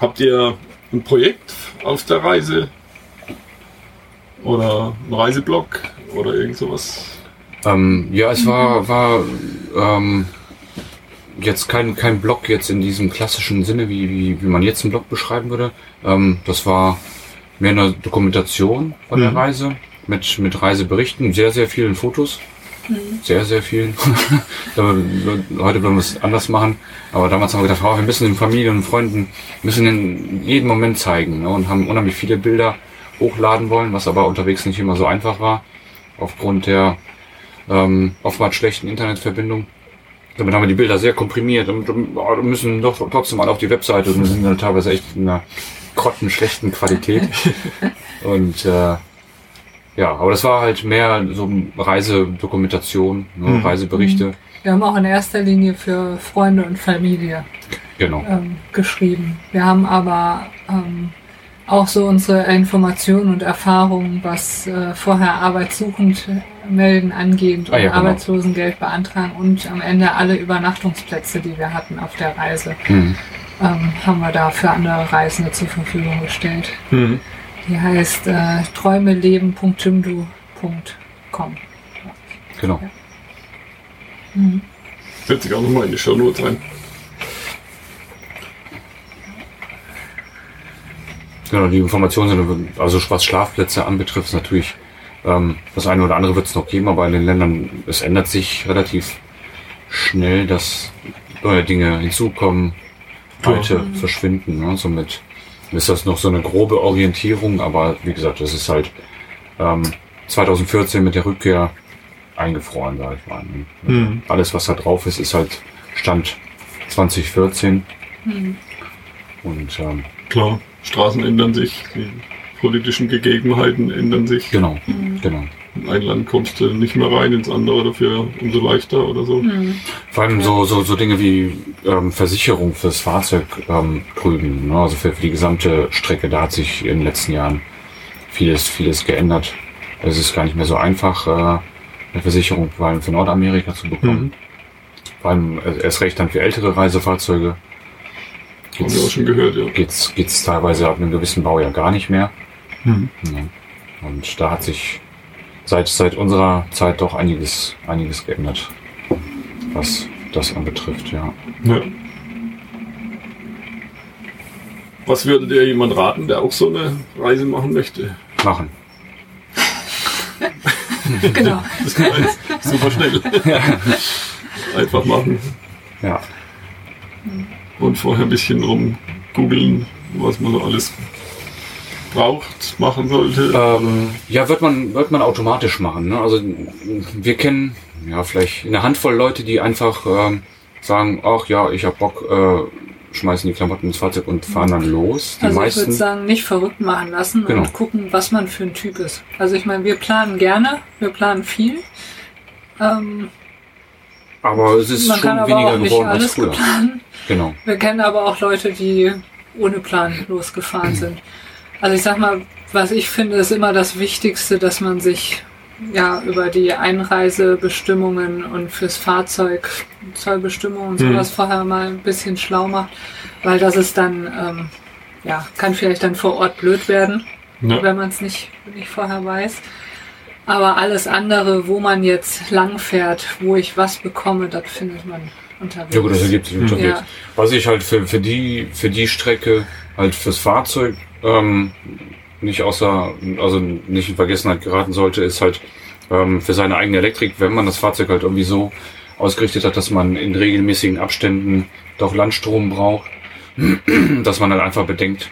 [0.00, 0.56] Habt ihr
[0.92, 2.68] ein Projekt auf der Reise?
[4.44, 5.80] Oder ein Reiseblog?
[6.14, 7.04] Oder irgend sowas?
[7.64, 9.24] Ähm, ja, es war, war
[9.76, 10.26] ähm,
[11.40, 14.92] jetzt kein, kein Blog jetzt in diesem klassischen Sinne, wie, wie, wie man jetzt einen
[14.92, 15.72] Blog beschreiben würde.
[16.04, 16.98] Ähm, das war
[17.58, 19.36] mehr eine Dokumentation von der Mhm.
[19.36, 22.38] Reise mit, mit Reiseberichten, sehr, sehr vielen Fotos.
[23.22, 23.94] Sehr, sehr vielen.
[24.76, 26.78] Heute wollen wir es anders machen.
[27.12, 29.28] Aber damals haben wir gedacht, oh, wir müssen den Familien und Freunden,
[29.62, 31.42] müssen in jedem Moment zeigen.
[31.42, 31.48] Ne?
[31.48, 32.76] Und haben unheimlich viele Bilder
[33.20, 35.64] hochladen wollen, was aber unterwegs nicht immer so einfach war.
[36.18, 36.96] Aufgrund der
[37.68, 39.66] ähm, oftmals schlechten Internetverbindung.
[40.36, 43.70] Damit haben wir die Bilder sehr komprimiert und oh, müssen doch trotzdem alle auf die
[43.70, 45.42] Webseite und sind dann teilweise echt in einer
[45.94, 47.28] grottenschlechten Qualität.
[48.22, 48.96] und äh,
[49.96, 53.62] ja, aber das war halt mehr so Reisedokumentation, ne, Mhm.
[53.66, 54.32] Reiseberichte.
[54.62, 57.44] Wir haben auch in erster Linie für Freunde und Familie
[57.98, 58.24] Genau.
[58.28, 59.38] ähm, geschrieben.
[59.52, 61.10] Wir haben aber ähm,
[61.66, 66.28] auch so unsere Informationen und Erfahrungen, was äh, vorher arbeitssuchend
[66.68, 67.94] melden angeht und Ah ja, genau.
[68.00, 73.14] Arbeitslosengeld beantragen und am Ende alle Übernachtungsplätze, die wir hatten auf der Reise, Mhm.
[73.62, 76.72] ähm, haben wir da für andere Reisende zur Verfügung gestellt.
[76.90, 77.20] Mhm.
[77.68, 81.56] Die heißt äh, träumeleben.jimdo.com.
[82.60, 82.80] Genau.
[84.34, 84.60] Mhm.
[85.26, 86.58] Setze ich auch nochmal in die Show Notes rein.
[91.50, 94.74] Genau, die Informationen sind, also was Schlafplätze anbetrifft, ist natürlich
[95.24, 98.26] ähm, das eine oder andere wird es noch geben, aber in den Ländern, es ändert
[98.26, 99.16] sich relativ
[99.88, 100.90] schnell, dass
[101.42, 102.74] neue Dinge hinzukommen,
[103.42, 103.94] alte Mhm.
[103.94, 104.58] verschwinden.
[104.58, 104.76] Ne?
[104.76, 105.22] Somit
[105.72, 108.90] ist das noch so eine grobe Orientierung, aber wie gesagt, das ist halt
[109.58, 109.82] ähm,
[110.28, 111.70] 2014 mit der Rückkehr
[112.36, 113.42] eingefroren, sag ich mal.
[113.42, 113.66] Ne?
[113.94, 114.22] Mhm.
[114.28, 115.60] Alles, was da drauf ist, ist halt
[115.94, 116.36] Stand
[116.88, 117.82] 2014
[118.24, 118.56] Mhm.
[119.44, 122.08] und ähm, Klar, Straßen ändern sich, die
[122.60, 124.50] politischen Gegebenheiten ändern sich.
[124.50, 125.20] genau, Mhm.
[125.20, 125.44] genau.
[125.76, 129.42] In ein Land kommst du nicht mehr rein, ins andere dafür umso leichter oder so.
[129.42, 129.74] Mhm.
[130.10, 134.78] Vor allem so, so, so Dinge wie ähm, Versicherung fürs Fahrzeug ähm, drüben, ne?
[134.78, 137.60] also für, für die gesamte Strecke, da hat sich in den letzten Jahren
[138.30, 139.54] vieles, vieles geändert.
[140.02, 141.58] Es ist gar nicht mehr so einfach, äh,
[142.12, 144.24] eine Versicherung vor allem für Nordamerika zu bekommen.
[144.24, 144.32] Mhm.
[145.20, 147.56] Vor allem äh, erst recht dann für ältere Reisefahrzeuge.
[148.78, 149.64] Haben wir auch schon gehört, ja.
[149.70, 152.30] geht's, geht's teilweise ab einem gewissen Baujahr gar nicht mehr.
[152.84, 153.08] Mhm.
[153.24, 154.08] Ja.
[154.08, 155.00] Und da hat sich
[155.66, 158.68] seit, seit unserer Zeit doch einiges, einiges geändert,
[159.74, 161.32] was das anbetrifft, ja.
[161.64, 161.80] Ja.
[165.04, 168.16] Was würde dir jemand raten, der auch so eine Reise machen möchte?
[168.42, 168.70] Machen.
[171.34, 171.62] Genau.
[171.84, 173.20] Das jetzt super schnell.
[174.76, 175.38] Einfach machen
[176.02, 176.20] Ja.
[177.78, 178.98] und vorher ein bisschen rum
[179.32, 180.92] googeln, was man so alles
[182.16, 183.52] braucht, machen sollte.
[183.54, 186.08] Ähm, ja, wird man, wird man automatisch machen.
[186.08, 186.20] Ne?
[186.20, 186.40] Also
[187.14, 187.76] wir kennen
[188.08, 190.42] ja vielleicht eine Handvoll Leute, die einfach ähm,
[190.80, 194.84] sagen, ach ja, ich hab Bock, äh, schmeißen die Klamotten ins Fahrzeug und fahren dann
[194.84, 195.38] los.
[195.40, 195.92] Die Also ich würde meisten.
[195.92, 197.62] sagen, nicht verrückt machen lassen Genau.
[197.62, 199.22] und gucken, was man für ein Typ ist.
[199.38, 201.78] Also ich meine, wir planen gerne, wir planen viel.
[202.80, 203.28] Ähm,
[204.42, 206.50] aber es ist man schon kann aber weniger auch nicht geworden als alles früher.
[206.50, 207.00] planen.
[207.26, 207.54] Genau.
[207.64, 209.12] Wir kennen aber auch Leute, die
[209.58, 211.18] ohne Plan losgefahren sind.
[211.80, 215.42] Also ich sag mal, was ich finde, ist immer das Wichtigste, dass man sich
[215.92, 219.68] ja über die Einreisebestimmungen und fürs Fahrzeug
[220.14, 221.12] Zollbestimmungen und Mhm.
[221.12, 222.90] sowas vorher mal ein bisschen schlau macht,
[223.42, 224.68] weil das ist dann ähm,
[225.24, 227.24] ja kann vielleicht dann vor Ort blöd werden,
[227.60, 227.82] Ja.
[227.82, 229.56] wenn man es nicht nicht vorher weiß.
[230.46, 235.20] Aber alles andere, wo man jetzt lang fährt, wo ich was bekomme, das findet man
[235.60, 235.94] unterwegs.
[235.94, 237.00] Ja gut, das ergibt sich unterwegs.
[237.00, 237.06] Ja.
[237.34, 239.66] Was ich halt für, für die für die Strecke
[239.96, 241.72] halt fürs Fahrzeug ähm,
[242.40, 245.60] nicht außer also nicht in Vergessenheit geraten sollte, ist halt
[246.10, 248.72] ähm, für seine eigene Elektrik, wenn man das Fahrzeug halt irgendwie so
[249.18, 251.68] ausgerichtet hat, dass man in regelmäßigen Abständen
[251.98, 253.10] doch Landstrom braucht,
[254.22, 255.30] dass man dann einfach bedenkt,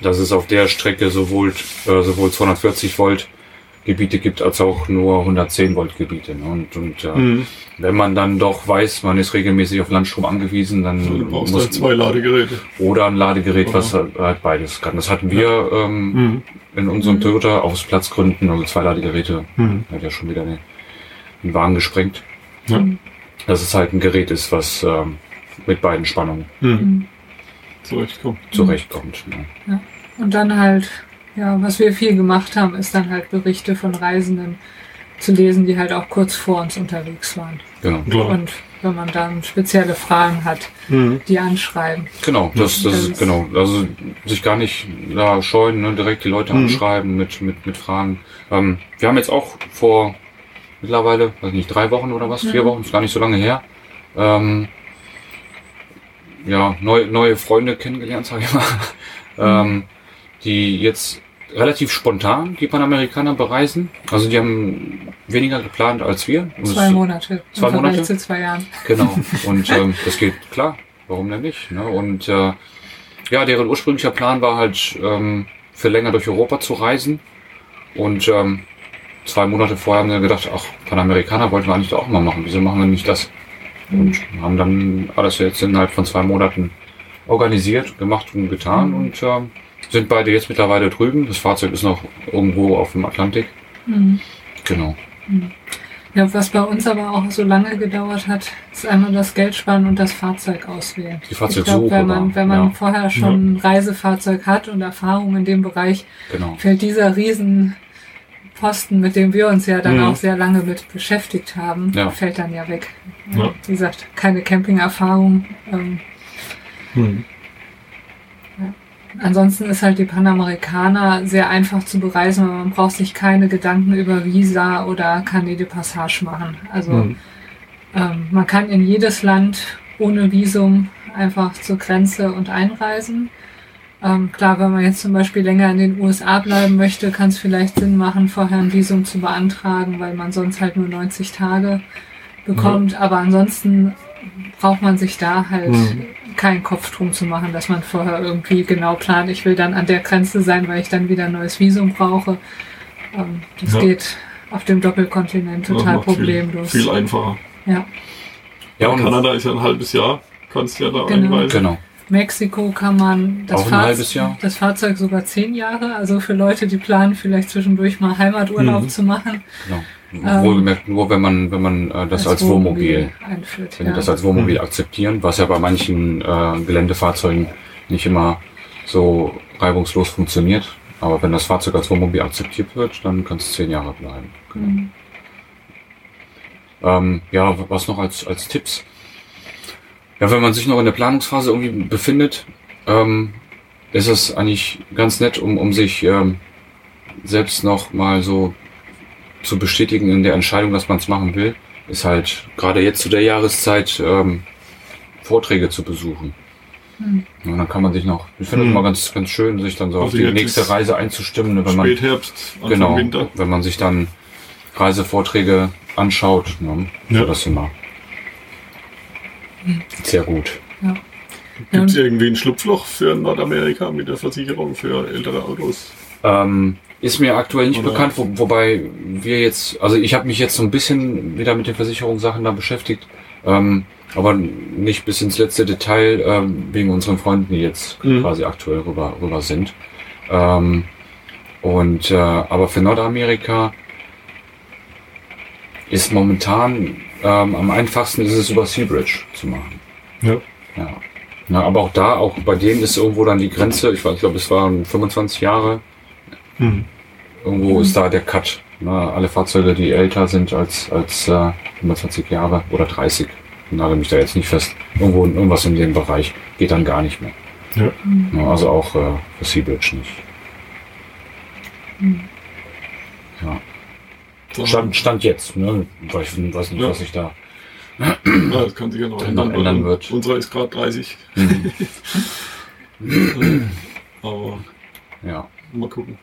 [0.00, 1.50] dass es auf der Strecke sowohl
[1.86, 3.28] äh, sowohl 240 Volt
[3.86, 6.34] Gebiete gibt als auch nur 110 Volt Gebiete.
[6.34, 6.44] Ne?
[6.44, 7.46] Und, und äh, Mhm.
[7.78, 11.62] wenn man dann doch weiß, man ist regelmäßig auf Landstrom angewiesen, dann Du brauchst muss
[11.62, 12.58] halt zwei Ladegeräte.
[12.78, 14.96] oder ein Ladegerät, was halt halt beides kann.
[14.96, 16.42] Das hatten wir ähm, Mhm.
[16.76, 19.84] in unserem Toyota aus Platzgründen, also zwei Ladegeräte, Mhm.
[19.90, 20.58] hat ja schon wieder den,
[21.42, 22.22] den Wagen gesprengt.
[22.66, 22.84] Ja.
[23.46, 25.16] Dass es halt ein Gerät ist, was ähm,
[25.66, 27.06] mit beiden Spannungen Mhm.
[27.84, 28.38] Zurechtkommen.
[28.50, 29.24] zurechtkommt.
[29.66, 29.80] Ne?
[30.18, 30.90] Und dann halt,
[31.36, 34.58] ja, was wir viel gemacht haben, ist dann halt Berichte von Reisenden
[35.18, 37.60] zu lesen, die halt auch kurz vor uns unterwegs waren.
[37.82, 38.02] Genau.
[38.02, 38.26] Klar.
[38.28, 41.20] Und wenn man dann spezielle Fragen hat, Mhm.
[41.26, 42.06] die anschreiben.
[42.24, 43.48] Genau, das, das ist genau.
[43.54, 43.88] Also
[44.26, 45.94] sich gar nicht da scheuen, ne?
[45.94, 46.64] direkt die Leute Mhm.
[46.64, 48.20] anschreiben mit, mit, mit Fragen.
[48.50, 50.14] Ähm, wir haben jetzt auch vor
[50.82, 52.66] mittlerweile, weiß nicht, drei Wochen oder was, vier Mhm.
[52.66, 53.62] Wochen, ist gar nicht so lange her,
[54.16, 54.68] ähm,
[56.46, 58.62] ja, neue, neue Freunde kennengelernt, sag ich mal,
[59.38, 59.84] ähm,
[60.44, 61.20] die jetzt
[61.56, 63.90] relativ spontan die Panamerikaner bereisen.
[64.10, 66.50] Also die haben weniger geplant als wir.
[66.58, 67.42] Und Zwei Monate.
[67.52, 68.02] Zwei Monate?
[68.02, 68.66] zu zwei Jahren.
[68.86, 69.14] Genau.
[69.46, 70.76] Und ähm, das geht klar.
[71.08, 71.70] Warum denn nicht?
[71.70, 71.84] Ne?
[71.84, 72.52] Und äh,
[73.30, 77.20] ja, deren ursprünglicher Plan war halt ähm, für länger durch Europa zu reisen.
[77.94, 78.64] Und ähm,
[79.24, 82.42] zwei Monate vorher haben wir gedacht, ach, Panamerikaner wollten wir eigentlich auch mal machen.
[82.44, 83.30] Wieso machen wir nicht das?
[83.90, 86.70] Und haben dann alles jetzt innerhalb von zwei Monaten
[87.28, 89.50] organisiert, gemacht und getan und ähm,
[89.90, 91.26] sind beide jetzt mittlerweile drüben.
[91.26, 92.02] Das Fahrzeug ist noch
[92.32, 93.48] irgendwo auf dem Atlantik.
[93.86, 94.20] Mhm.
[94.64, 94.96] Genau.
[96.14, 99.86] Ja, was bei uns aber auch so lange gedauert hat, ist einmal das Geld sparen
[99.86, 101.20] und das Fahrzeug auswählen.
[101.28, 102.70] Die Ich Fahrzeugsuche glaube, wenn man, wenn man ja.
[102.70, 106.54] vorher schon ein Reisefahrzeug hat und Erfahrung in dem Bereich, Genau.
[106.58, 110.04] fällt dieser Riesenposten, mit dem wir uns ja dann Mhm.
[110.04, 112.08] auch sehr lange mit beschäftigt haben, Ja.
[112.10, 112.88] fällt dann ja weg.
[113.36, 113.52] Ja.
[113.66, 115.44] Wie gesagt, keine Camping-Erfahrung.
[115.70, 116.00] Ähm,
[116.94, 117.24] Mhm.
[119.22, 123.94] Ansonsten ist halt die Panamerikaner sehr einfach zu bereisen, weil man braucht sich keine Gedanken
[123.94, 126.56] über Visa oder Carnet de Passage machen.
[126.72, 127.16] Also Mhm.
[127.94, 133.30] ähm, man kann in jedes Land ohne Visum einfach zur Grenze und einreisen.
[134.02, 137.38] Ähm, klar, wenn man jetzt zum Beispiel länger in den USA bleiben möchte, kann es
[137.38, 141.80] vielleicht Sinn machen, vorher ein Visum zu beantragen, weil man sonst halt nur 90 Tage
[142.44, 143.00] bekommt.
[143.00, 143.94] Aber ansonsten
[144.60, 146.04] braucht man sich da halt Mhm.
[146.36, 149.86] Keinen Kopf drum zu machen, dass man vorher irgendwie genau plant, ich will dann an
[149.86, 152.38] der Grenze sein, weil ich dann wieder ein neues Visum brauche.
[153.16, 153.80] Ähm, das Ja.
[153.80, 154.16] geht
[154.50, 156.70] auf dem Doppelkontinent total macht viel- problemlos.
[156.72, 157.36] Viel, einfacher.
[157.66, 157.84] ja.
[158.78, 160.20] Ja, und Kanada ist ja ein halbes Jahr.
[160.52, 161.34] Kannst ja da Genau.
[161.36, 161.48] einreisen.
[161.62, 161.78] genau.
[162.08, 164.38] Mexiko kann man das, Auch ein Fahrz- halbes Jahr?
[164.40, 168.88] das Fahrzeug sogar zehn Jahre, also für Leute, die planen, vielleicht zwischendurch mal Heimaturlaub Mhm.
[168.88, 169.42] zu machen.
[169.66, 169.82] genau.
[170.12, 173.78] Ähm, Wohlgemerkt nur, wenn man, wenn man äh, das als, Wohnmobil, einführt.
[173.78, 173.92] wenn ja.
[173.92, 177.48] die das als Wohnmobil akzeptieren, was ja bei manchen äh, Geländefahrzeugen
[177.88, 178.40] nicht immer
[178.84, 180.76] so reibungslos funktioniert.
[181.00, 184.30] Aber wenn das Fahrzeug als Wohnmobil akzeptiert wird, dann kann es zehn Jahre bleiben.
[184.52, 184.66] Genau.
[184.66, 184.90] Mhm.
[186.82, 188.84] Ähm, ja, was noch als, als Tipps?
[190.20, 192.46] Ja, wenn man sich noch in der Planungsphase irgendwie befindet,
[192.86, 193.34] ähm,
[193.92, 196.36] ist es eigentlich ganz nett, um, um sich ähm,
[197.24, 198.54] selbst noch mal so
[199.42, 201.54] zu bestätigen in der Entscheidung, dass man es machen will,
[201.88, 204.42] ist halt gerade jetzt zu der Jahreszeit ähm,
[205.22, 206.34] Vorträge zu besuchen.
[206.98, 207.26] Hm.
[207.44, 208.72] Ja, Und dann kann man sich noch, ich finde es Hm.
[208.72, 211.76] immer ganz, ganz schön, sich dann so auf Also die jetzt nächste Reise einzustimmen, wenn
[211.76, 213.28] man Spätherbst, Anfang genau, Winter.
[213.34, 214.08] wenn man sich dann
[214.76, 217.20] Reisevorträge anschaut, ne, Ja.
[217.20, 217.24] ja.
[217.26, 217.70] das immer
[220.02, 220.60] sehr gut.
[221.72, 222.02] Gibt es Ja.
[222.04, 225.92] irgendwie ein Schlupfloch für Nordamerika mit der Versicherung für ältere Autos?
[226.22, 230.38] Ähm, ist mir aktuell nicht Oder- bekannt, wo, wobei wir jetzt, also ich habe mich
[230.38, 233.06] jetzt so ein bisschen wieder mit den Versicherungssachen da beschäftigt,
[233.44, 233.84] ähm,
[234.14, 238.22] aber nicht bis ins letzte Detail ähm, wegen unseren Freunden, die jetzt Mhm.
[238.22, 239.74] quasi aktuell rüber, rüber sind.
[240.30, 240.84] Ähm,
[241.62, 243.72] und äh, aber für Nordamerika
[245.90, 249.80] ist momentan ähm, am einfachsten ist es über Seabridge zu machen.
[250.22, 250.36] Ja.
[250.76, 250.88] Ja.
[251.48, 254.20] Na, aber auch da, auch bei denen ist irgendwo dann die Grenze, ich weiß, ich
[254.20, 255.80] glaube, es waren 25 Jahre,
[256.58, 256.84] Hm.
[257.44, 258.60] Irgendwo ist da der Cut.
[258.80, 258.90] Ne?
[258.90, 263.26] Alle Fahrzeuge, die älter sind als, als äh, 25 Jahre oder 30,
[263.70, 264.74] nagel mich da jetzt nicht fest.
[264.98, 267.32] Irgendwo irgendwas in dem Bereich geht dann gar nicht mehr.
[267.74, 267.90] Ja.
[268.32, 270.10] Ja, also auch äh, für Seabridge nicht.
[273.42, 273.60] Ja.
[274.66, 275.86] Stand, Stand jetzt, ne?
[276.10, 276.88] Weil ich weiß nicht, Ja.
[276.88, 277.30] was ich da.
[277.98, 278.16] Ja,
[278.52, 279.48] das kann sich ja noch ändern.
[279.48, 280.10] noch ändern wird.
[280.10, 281.16] Unserer ist gerade 30.
[284.22, 284.58] Aber
[285.22, 285.48] Ja.
[285.72, 286.18] mal gucken.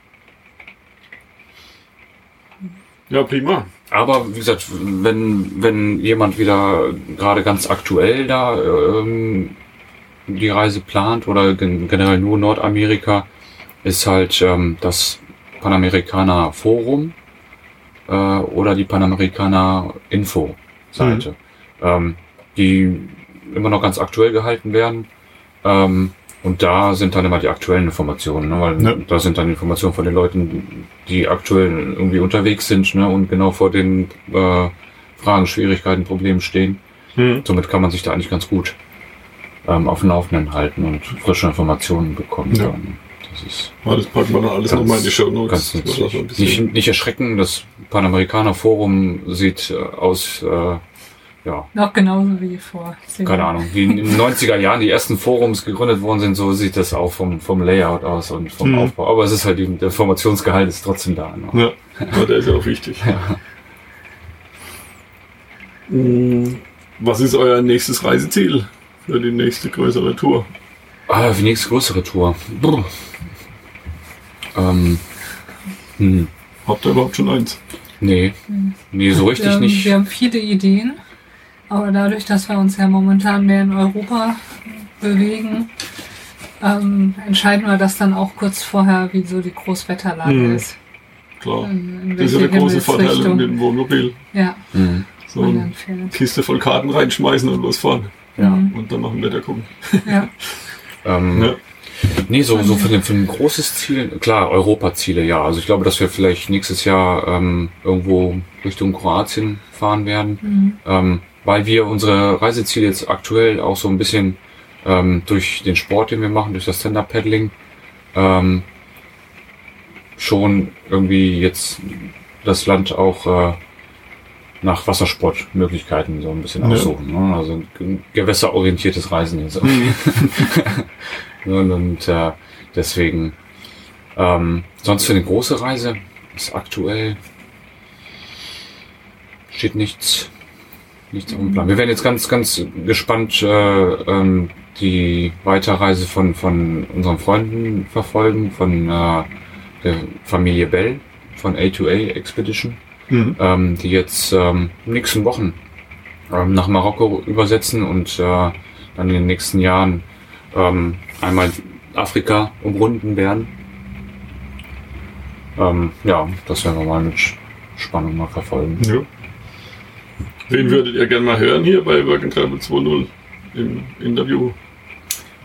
[3.14, 3.68] Ja, prima.
[3.92, 9.56] Aber wie gesagt, wenn, wenn jemand wieder gerade ganz aktuell da ähm,
[10.26, 13.28] die Reise plant oder gen generell nur Nordamerika,
[13.84, 15.20] ist halt ähm, das
[15.62, 17.14] Panamerikaner Forum
[18.08, 20.56] äh, oder die Panamerikaner Info
[20.90, 21.36] Seite,
[21.84, 22.16] ähm,
[22.58, 23.00] die
[23.54, 25.08] immer noch ganz aktuell gehalten werden.
[25.64, 28.60] Ähm, und da sind dann immer die aktuellen Informationen, ne?
[28.60, 28.96] weil Ja.
[29.08, 33.08] da sind dann Informationen von den Leuten, die aktuell irgendwie unterwegs sind ne?
[33.08, 34.70] und genau vor den äh,
[35.18, 36.80] Fragen, Schwierigkeiten, Problemen stehen.
[37.16, 37.44] Hm.
[37.46, 38.76] Somit kann man sich da eigentlich ganz gut
[39.68, 42.54] ähm, auf dem Laufenden halten und frische Informationen bekommen.
[42.56, 42.68] Ja.
[42.68, 42.98] Dann.
[43.32, 45.74] Das ist Ja, das packen wir dann alles nochmal in die Show Notes.
[46.38, 50.76] Nicht, nicht erschrecken, das Panamerikaner Forum sieht äh, aus, äh,
[51.46, 52.96] ja, Noch genauso wie vor.
[53.08, 53.44] zehn keine.
[53.46, 56.94] Ahnung, wie in den 90er Jahren die ersten Forums gegründet worden sind, so sieht das
[56.94, 58.78] auch vom, vom Layout aus und vom Mhm.
[58.80, 59.12] Aufbau.
[59.12, 61.36] Aber es ist halt, die, der Informationsgehalt ist trotzdem da.
[61.36, 61.74] Ne?
[62.00, 63.04] Ja, ja, der ist ja auch wichtig.
[65.90, 66.60] Hm,
[67.00, 68.66] Was ist euer nächstes Reiseziel
[69.06, 70.46] für die nächste größere Tour?
[71.08, 72.36] Ah, die nächste größere Tour.
[72.62, 72.86] Brr.
[74.58, 74.98] Ähm,
[75.98, 76.28] hm,
[76.68, 77.60] Habt ihr überhaupt schon eins?
[78.00, 78.34] nee,
[78.92, 79.84] nee, so richtig wir, haben- nicht.
[79.86, 80.94] Wir haben viele Ideen,
[81.74, 84.36] aber dadurch, dass wir uns ja momentan mehr in Europa
[85.02, 85.70] bewegen,
[86.62, 90.56] ähm, entscheiden wir das dann auch kurz vorher, wie so die Großwetterlage Mhm.
[90.56, 90.78] ist.
[91.42, 91.70] Klar.
[92.16, 94.14] Das ist ja der große Vorteil mit dem Wohnmobil.
[94.34, 95.72] Ja, Hm, So eine.
[96.12, 98.04] Kiste voll Karten reinschmeißen und losfahren.
[98.38, 98.50] ja.
[98.50, 98.72] Mhm.
[98.76, 99.64] Und dann noch ein Wetter gucken.
[100.06, 100.28] Ja.
[101.06, 101.54] Ähm, Ja.
[102.30, 105.42] Nee, so, so für, ein, für ein großes Ziel, klar, Europaziele, ja.
[105.44, 110.74] Also ich glaube, dass wir vielleicht nächstes Jahr ähm, irgendwo Richtung Kroatien fahren werden, Mhm.
[110.86, 114.38] ähm, weil wir unsere Reiseziele jetzt aktuell auch so ein bisschen
[114.86, 117.52] ähm, durch den Sport, den wir machen, durch das Stand-Up-Paddling,
[118.16, 118.64] ähm,
[120.18, 121.80] schon irgendwie jetzt
[122.44, 123.54] das Land auch äh,
[124.62, 126.70] nach Wassersportmöglichkeiten so ein bisschen Ja.
[126.76, 127.12] aussuchen.
[127.12, 127.36] Ne?
[127.36, 129.60] Also ein gewässerorientiertes Reisen jetzt.
[131.46, 132.32] Und, und äh,
[132.74, 133.34] deswegen,
[134.16, 135.98] ähm, sonst für eine große Reise
[136.38, 137.18] ist aktuell
[139.52, 140.30] steht nichts,
[141.14, 141.68] nichts auf dem Plan.
[141.68, 144.50] Wir werden jetzt ganz, ganz gespannt äh, ähm,
[144.80, 149.24] die Weiterreise von, von unseren Freunden verfolgen, von äh,
[149.84, 151.00] der Familie Bell,
[151.36, 152.76] von A2A Expedition,
[153.10, 153.36] Mhm.
[153.40, 155.54] ähm, die jetzt ähm, in nächsten Wochen
[156.32, 160.04] ähm, nach Marokko übersetzen und äh, dann in den nächsten Jahren
[160.56, 161.52] ähm, einmal
[161.96, 163.48] Afrika umrunden werden.
[165.60, 167.16] Ähm, ja, das werden wir mal mit
[167.76, 168.78] Spannung mal verfolgen.
[168.84, 169.02] Ja.
[170.54, 173.08] Wen würdet ihr gerne mal hören hier bei Work and Travel 2.0
[173.56, 174.52] im Interview?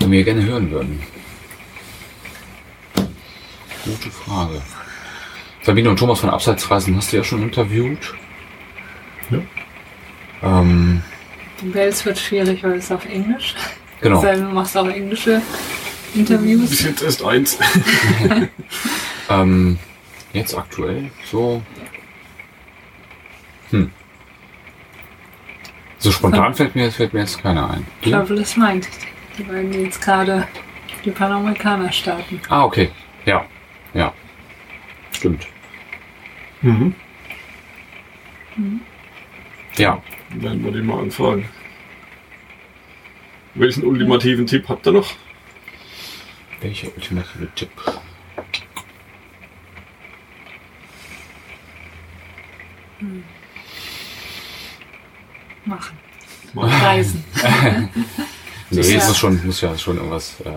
[0.00, 1.00] Wenn wir gerne hören würden.
[3.86, 4.60] Gute Frage.
[5.62, 8.14] Sabine und Thomas von Abseitsreisen hast du ja schon interviewt.
[9.30, 9.38] Ja.
[10.42, 11.02] Ähm,
[11.62, 13.54] Die Wels wird schwierig, weil es auf Englisch.
[14.02, 14.20] genau.
[14.22, 15.40] Denn, du machst auch englische
[16.12, 16.82] Bis Interviews.
[16.82, 17.58] jetzt erst eins.
[19.30, 19.78] Ähm,
[20.32, 21.62] jetzt aktuell so.
[23.70, 23.90] Hm.
[25.98, 27.86] So spontan fällt mir, fällt mir jetzt keiner ein.
[28.02, 28.10] Du?
[28.10, 28.88] Travel is Mind.
[29.36, 30.46] Die beiden, jetzt gerade
[31.04, 32.40] die Panamerikaner starten.
[32.48, 32.90] Ah, okay.
[33.24, 33.44] Ja.
[33.94, 34.12] Ja.
[35.12, 35.46] Stimmt.
[36.62, 36.94] Mhm.
[39.76, 40.02] Ja.
[40.30, 41.48] Werden wir die mal anfragen.
[43.54, 45.12] Welchen ultimativen Tipp habt ihr noch?
[46.60, 47.70] Welcher ultimative Tipp?
[55.68, 55.96] Machen.
[56.54, 56.68] Mal.
[56.68, 57.22] Reisen.
[58.70, 58.98] Nee, Ja.
[58.98, 60.40] ist es schon, muss ja schon irgendwas.
[60.44, 60.50] Äh,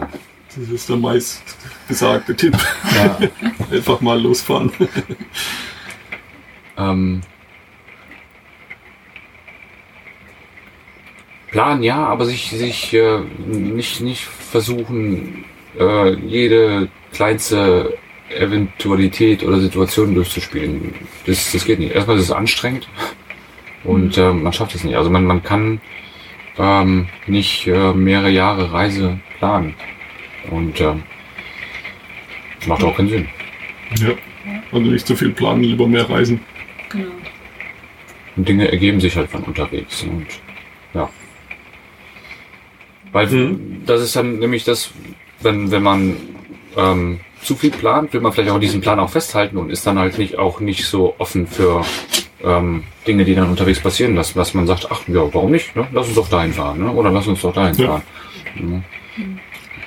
[0.56, 1.44] Das ist der meist
[1.88, 2.58] gesagte Tipp.
[2.96, 3.18] ja.
[3.72, 4.72] Einfach mal losfahren.
[6.78, 7.22] Ähm,
[11.52, 15.44] Plan ja, aber sich, sich äh, nicht, nicht versuchen,
[15.78, 17.98] äh, jede kleinste
[18.30, 20.96] Eventualität oder Situation durchzuspielen.
[21.26, 21.94] Das, das geht nicht.
[21.94, 22.88] Erstmal ist es anstrengend
[23.84, 24.96] und äh, man schafft es nicht.
[24.96, 25.82] Also man, man kann
[26.58, 29.76] ähm, nicht äh, mehrere Jahre Reise planen.
[30.50, 31.04] Und ähm,
[32.60, 33.28] das macht auch keinen Sinn.
[34.00, 34.10] Ja.
[34.72, 36.42] Also nicht zu viel planen, lieber mehr reisen.
[36.90, 37.12] Genau.
[38.36, 40.04] Und Dinge ergeben sich halt von unterwegs.
[40.04, 40.28] Und
[40.94, 41.10] ja.
[43.12, 43.84] Weil Mhm.
[43.86, 44.92] das ist dann nämlich das,
[45.42, 46.18] wenn, wenn man
[46.78, 50.00] ähm, zu viel plant, will man vielleicht auch diesen Plan auch festhalten und ist dann
[50.00, 51.84] halt nicht auch nicht so offen für
[52.44, 55.76] ähm, Dinge, die dann unterwegs passieren, dass, dass man sagt, ach ja, warum nicht?
[55.76, 55.88] Ne?
[55.92, 56.92] Lass uns doch dahin fahren, ne?
[56.92, 57.88] Oder lass uns doch dahin Ja.
[57.88, 58.02] fahren.
[58.56, 58.84] Mhm.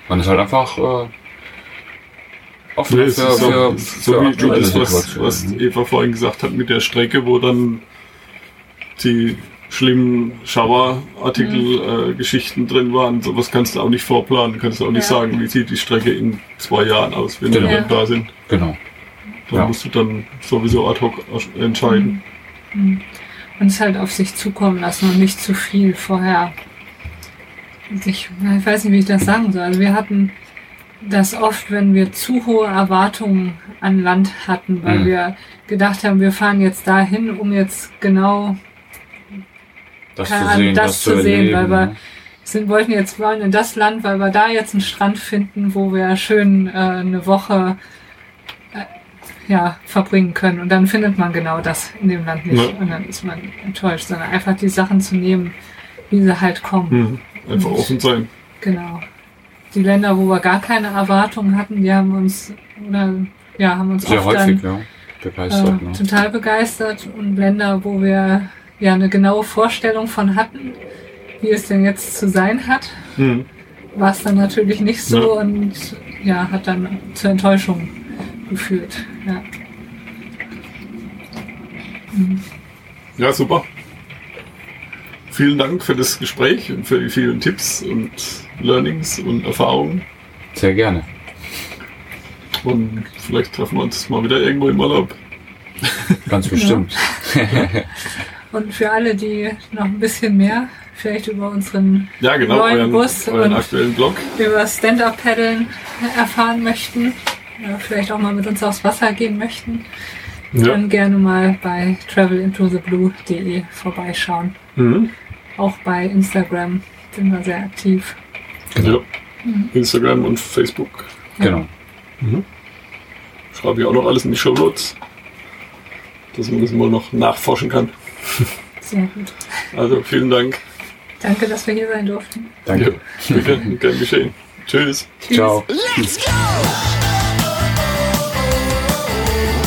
[0.09, 1.07] Man ist halt einfach äh,
[2.77, 6.43] offen Nee, für, so, für, so für wie aktuelle das, was, was Eva vorhin gesagt
[6.43, 7.81] hat mit der Strecke, wo dann
[9.03, 9.37] die
[9.71, 13.23] schlimmen Schauerartikel-Geschichten drin waren.
[13.23, 14.59] Sowas kannst du auch nicht vorplanen.
[14.61, 15.21] Kannst du auch nicht Ja.
[15.21, 17.69] sagen, wie sieht die Strecke in zwei Jahren aus, wenn Genau.
[17.69, 18.27] wir dann da sind.
[18.49, 18.77] Genau.
[19.51, 19.67] Da Ja.
[19.67, 21.15] musst du dann sowieso ad hoc
[21.59, 22.07] entscheiden.
[22.07, 22.23] Mhm.
[22.75, 26.53] Und es halt auf sich zukommen lassen und nicht zu viel vorher.
[28.05, 28.31] Ich, ich
[28.67, 29.63] weiß nicht, wie ich das sagen soll.
[29.63, 30.33] Also wir hatten
[31.09, 35.07] das oft, wenn wir zu hohe Erwartungen an Land hatten, weil Mhm.
[35.07, 38.57] wir gedacht haben, wir fahren jetzt dahin, um jetzt genau
[40.17, 41.97] Das zu Ahnung, sehen, das das, zu sehen, weil wir- ne?
[42.47, 45.93] sind, wollten jetzt wollen in das Land, weil wir da jetzt einen Strand finden, wo
[45.95, 47.77] wir schön äh, eine Woche
[49.49, 50.61] ja, verbringen können.
[50.61, 52.73] Und dann findet man genau das in dem Land nicht.
[52.73, 52.79] Ja.
[52.81, 55.53] Und dann ist man enttäuscht, sondern einfach die Sachen zu nehmen,
[56.11, 57.21] wie sie halt kommen.
[57.47, 57.53] Mhm.
[57.53, 57.77] Einfach Mhm.
[57.77, 58.29] offen sein.
[58.61, 59.01] Genau.
[59.75, 62.55] Die Länder, wo wir gar keine Erwartungen hatten, die haben uns
[62.89, 63.13] oder
[63.59, 64.81] ja, haben uns Sehr häufig, dann ja.
[65.23, 65.93] Begeistert, äh, ne?
[65.93, 68.43] total begeistert und Länder, wo wir
[68.79, 70.73] ja eine genaue Vorstellung von hatten,
[71.41, 73.45] wie es denn jetzt zu sein hat, Mhm.
[73.97, 75.41] war es dann natürlich nicht so Ja.
[75.41, 75.73] und
[76.23, 77.89] ja, hat dann zur Enttäuschung
[78.49, 79.05] geführt.
[79.27, 79.43] Ja.
[83.19, 83.65] Ja, super.
[85.31, 88.11] Vielen Dank für das Gespräch und für die vielen Tipps und
[88.61, 90.03] Learnings und Erfahrungen.
[90.55, 91.03] Sehr gerne.
[92.63, 95.15] Und vielleicht treffen wir uns mal wieder irgendwo im Urlaub.
[96.29, 96.95] Ganz bestimmt.
[98.53, 102.93] Und für alle, die noch ein bisschen mehr vielleicht über unseren Ja, genau, Neuen euren,
[102.93, 104.15] Bus euren und- aktuellen Blog.
[104.39, 105.67] über Stand-Up-Paddeln
[106.17, 107.13] erfahren möchten,
[107.67, 109.85] ja, vielleicht auch mal mit uns aufs Wasser gehen möchten,
[110.53, 110.69] Ja.
[110.69, 114.55] dann gerne mal bei travelintotheblue.de vorbeischauen.
[114.77, 115.11] Mhm.
[115.57, 118.17] Auch bei Instagram sind wir sehr aktiv.
[118.83, 118.99] ja.
[119.75, 121.05] Instagram und Facebook.
[121.39, 121.67] Genau.
[123.53, 124.97] Schreibe ich auch noch alles in die Show Notes,
[126.37, 127.91] dass man das mal noch nachforschen kann.
[128.81, 129.33] Sehr gut.
[129.77, 130.59] Also vielen Dank.
[131.21, 132.47] Danke, dass wir hier sein durften.
[132.65, 132.95] Danke.
[133.29, 133.37] Ja,
[133.81, 134.33] gern geschehen.
[134.67, 135.07] Tschüss.
[135.21, 135.37] Tschüss.
[135.37, 135.65] Ciao.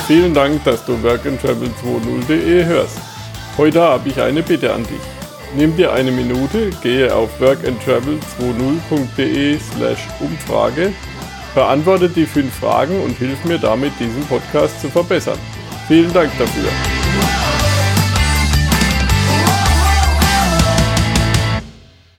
[0.07, 2.97] Vielen Dank, dass du workandtravel20.de hörst.
[3.57, 5.01] Heute habe ich eine Bitte an dich.
[5.53, 10.93] Nimm dir eine Minute, gehe auf workandtravel20.de slash Umfrage,
[11.53, 15.39] beantworte die fünf Fragen und hilf mir damit, diesen Podcast zu verbessern.
[15.89, 16.69] Vielen Dank dafür.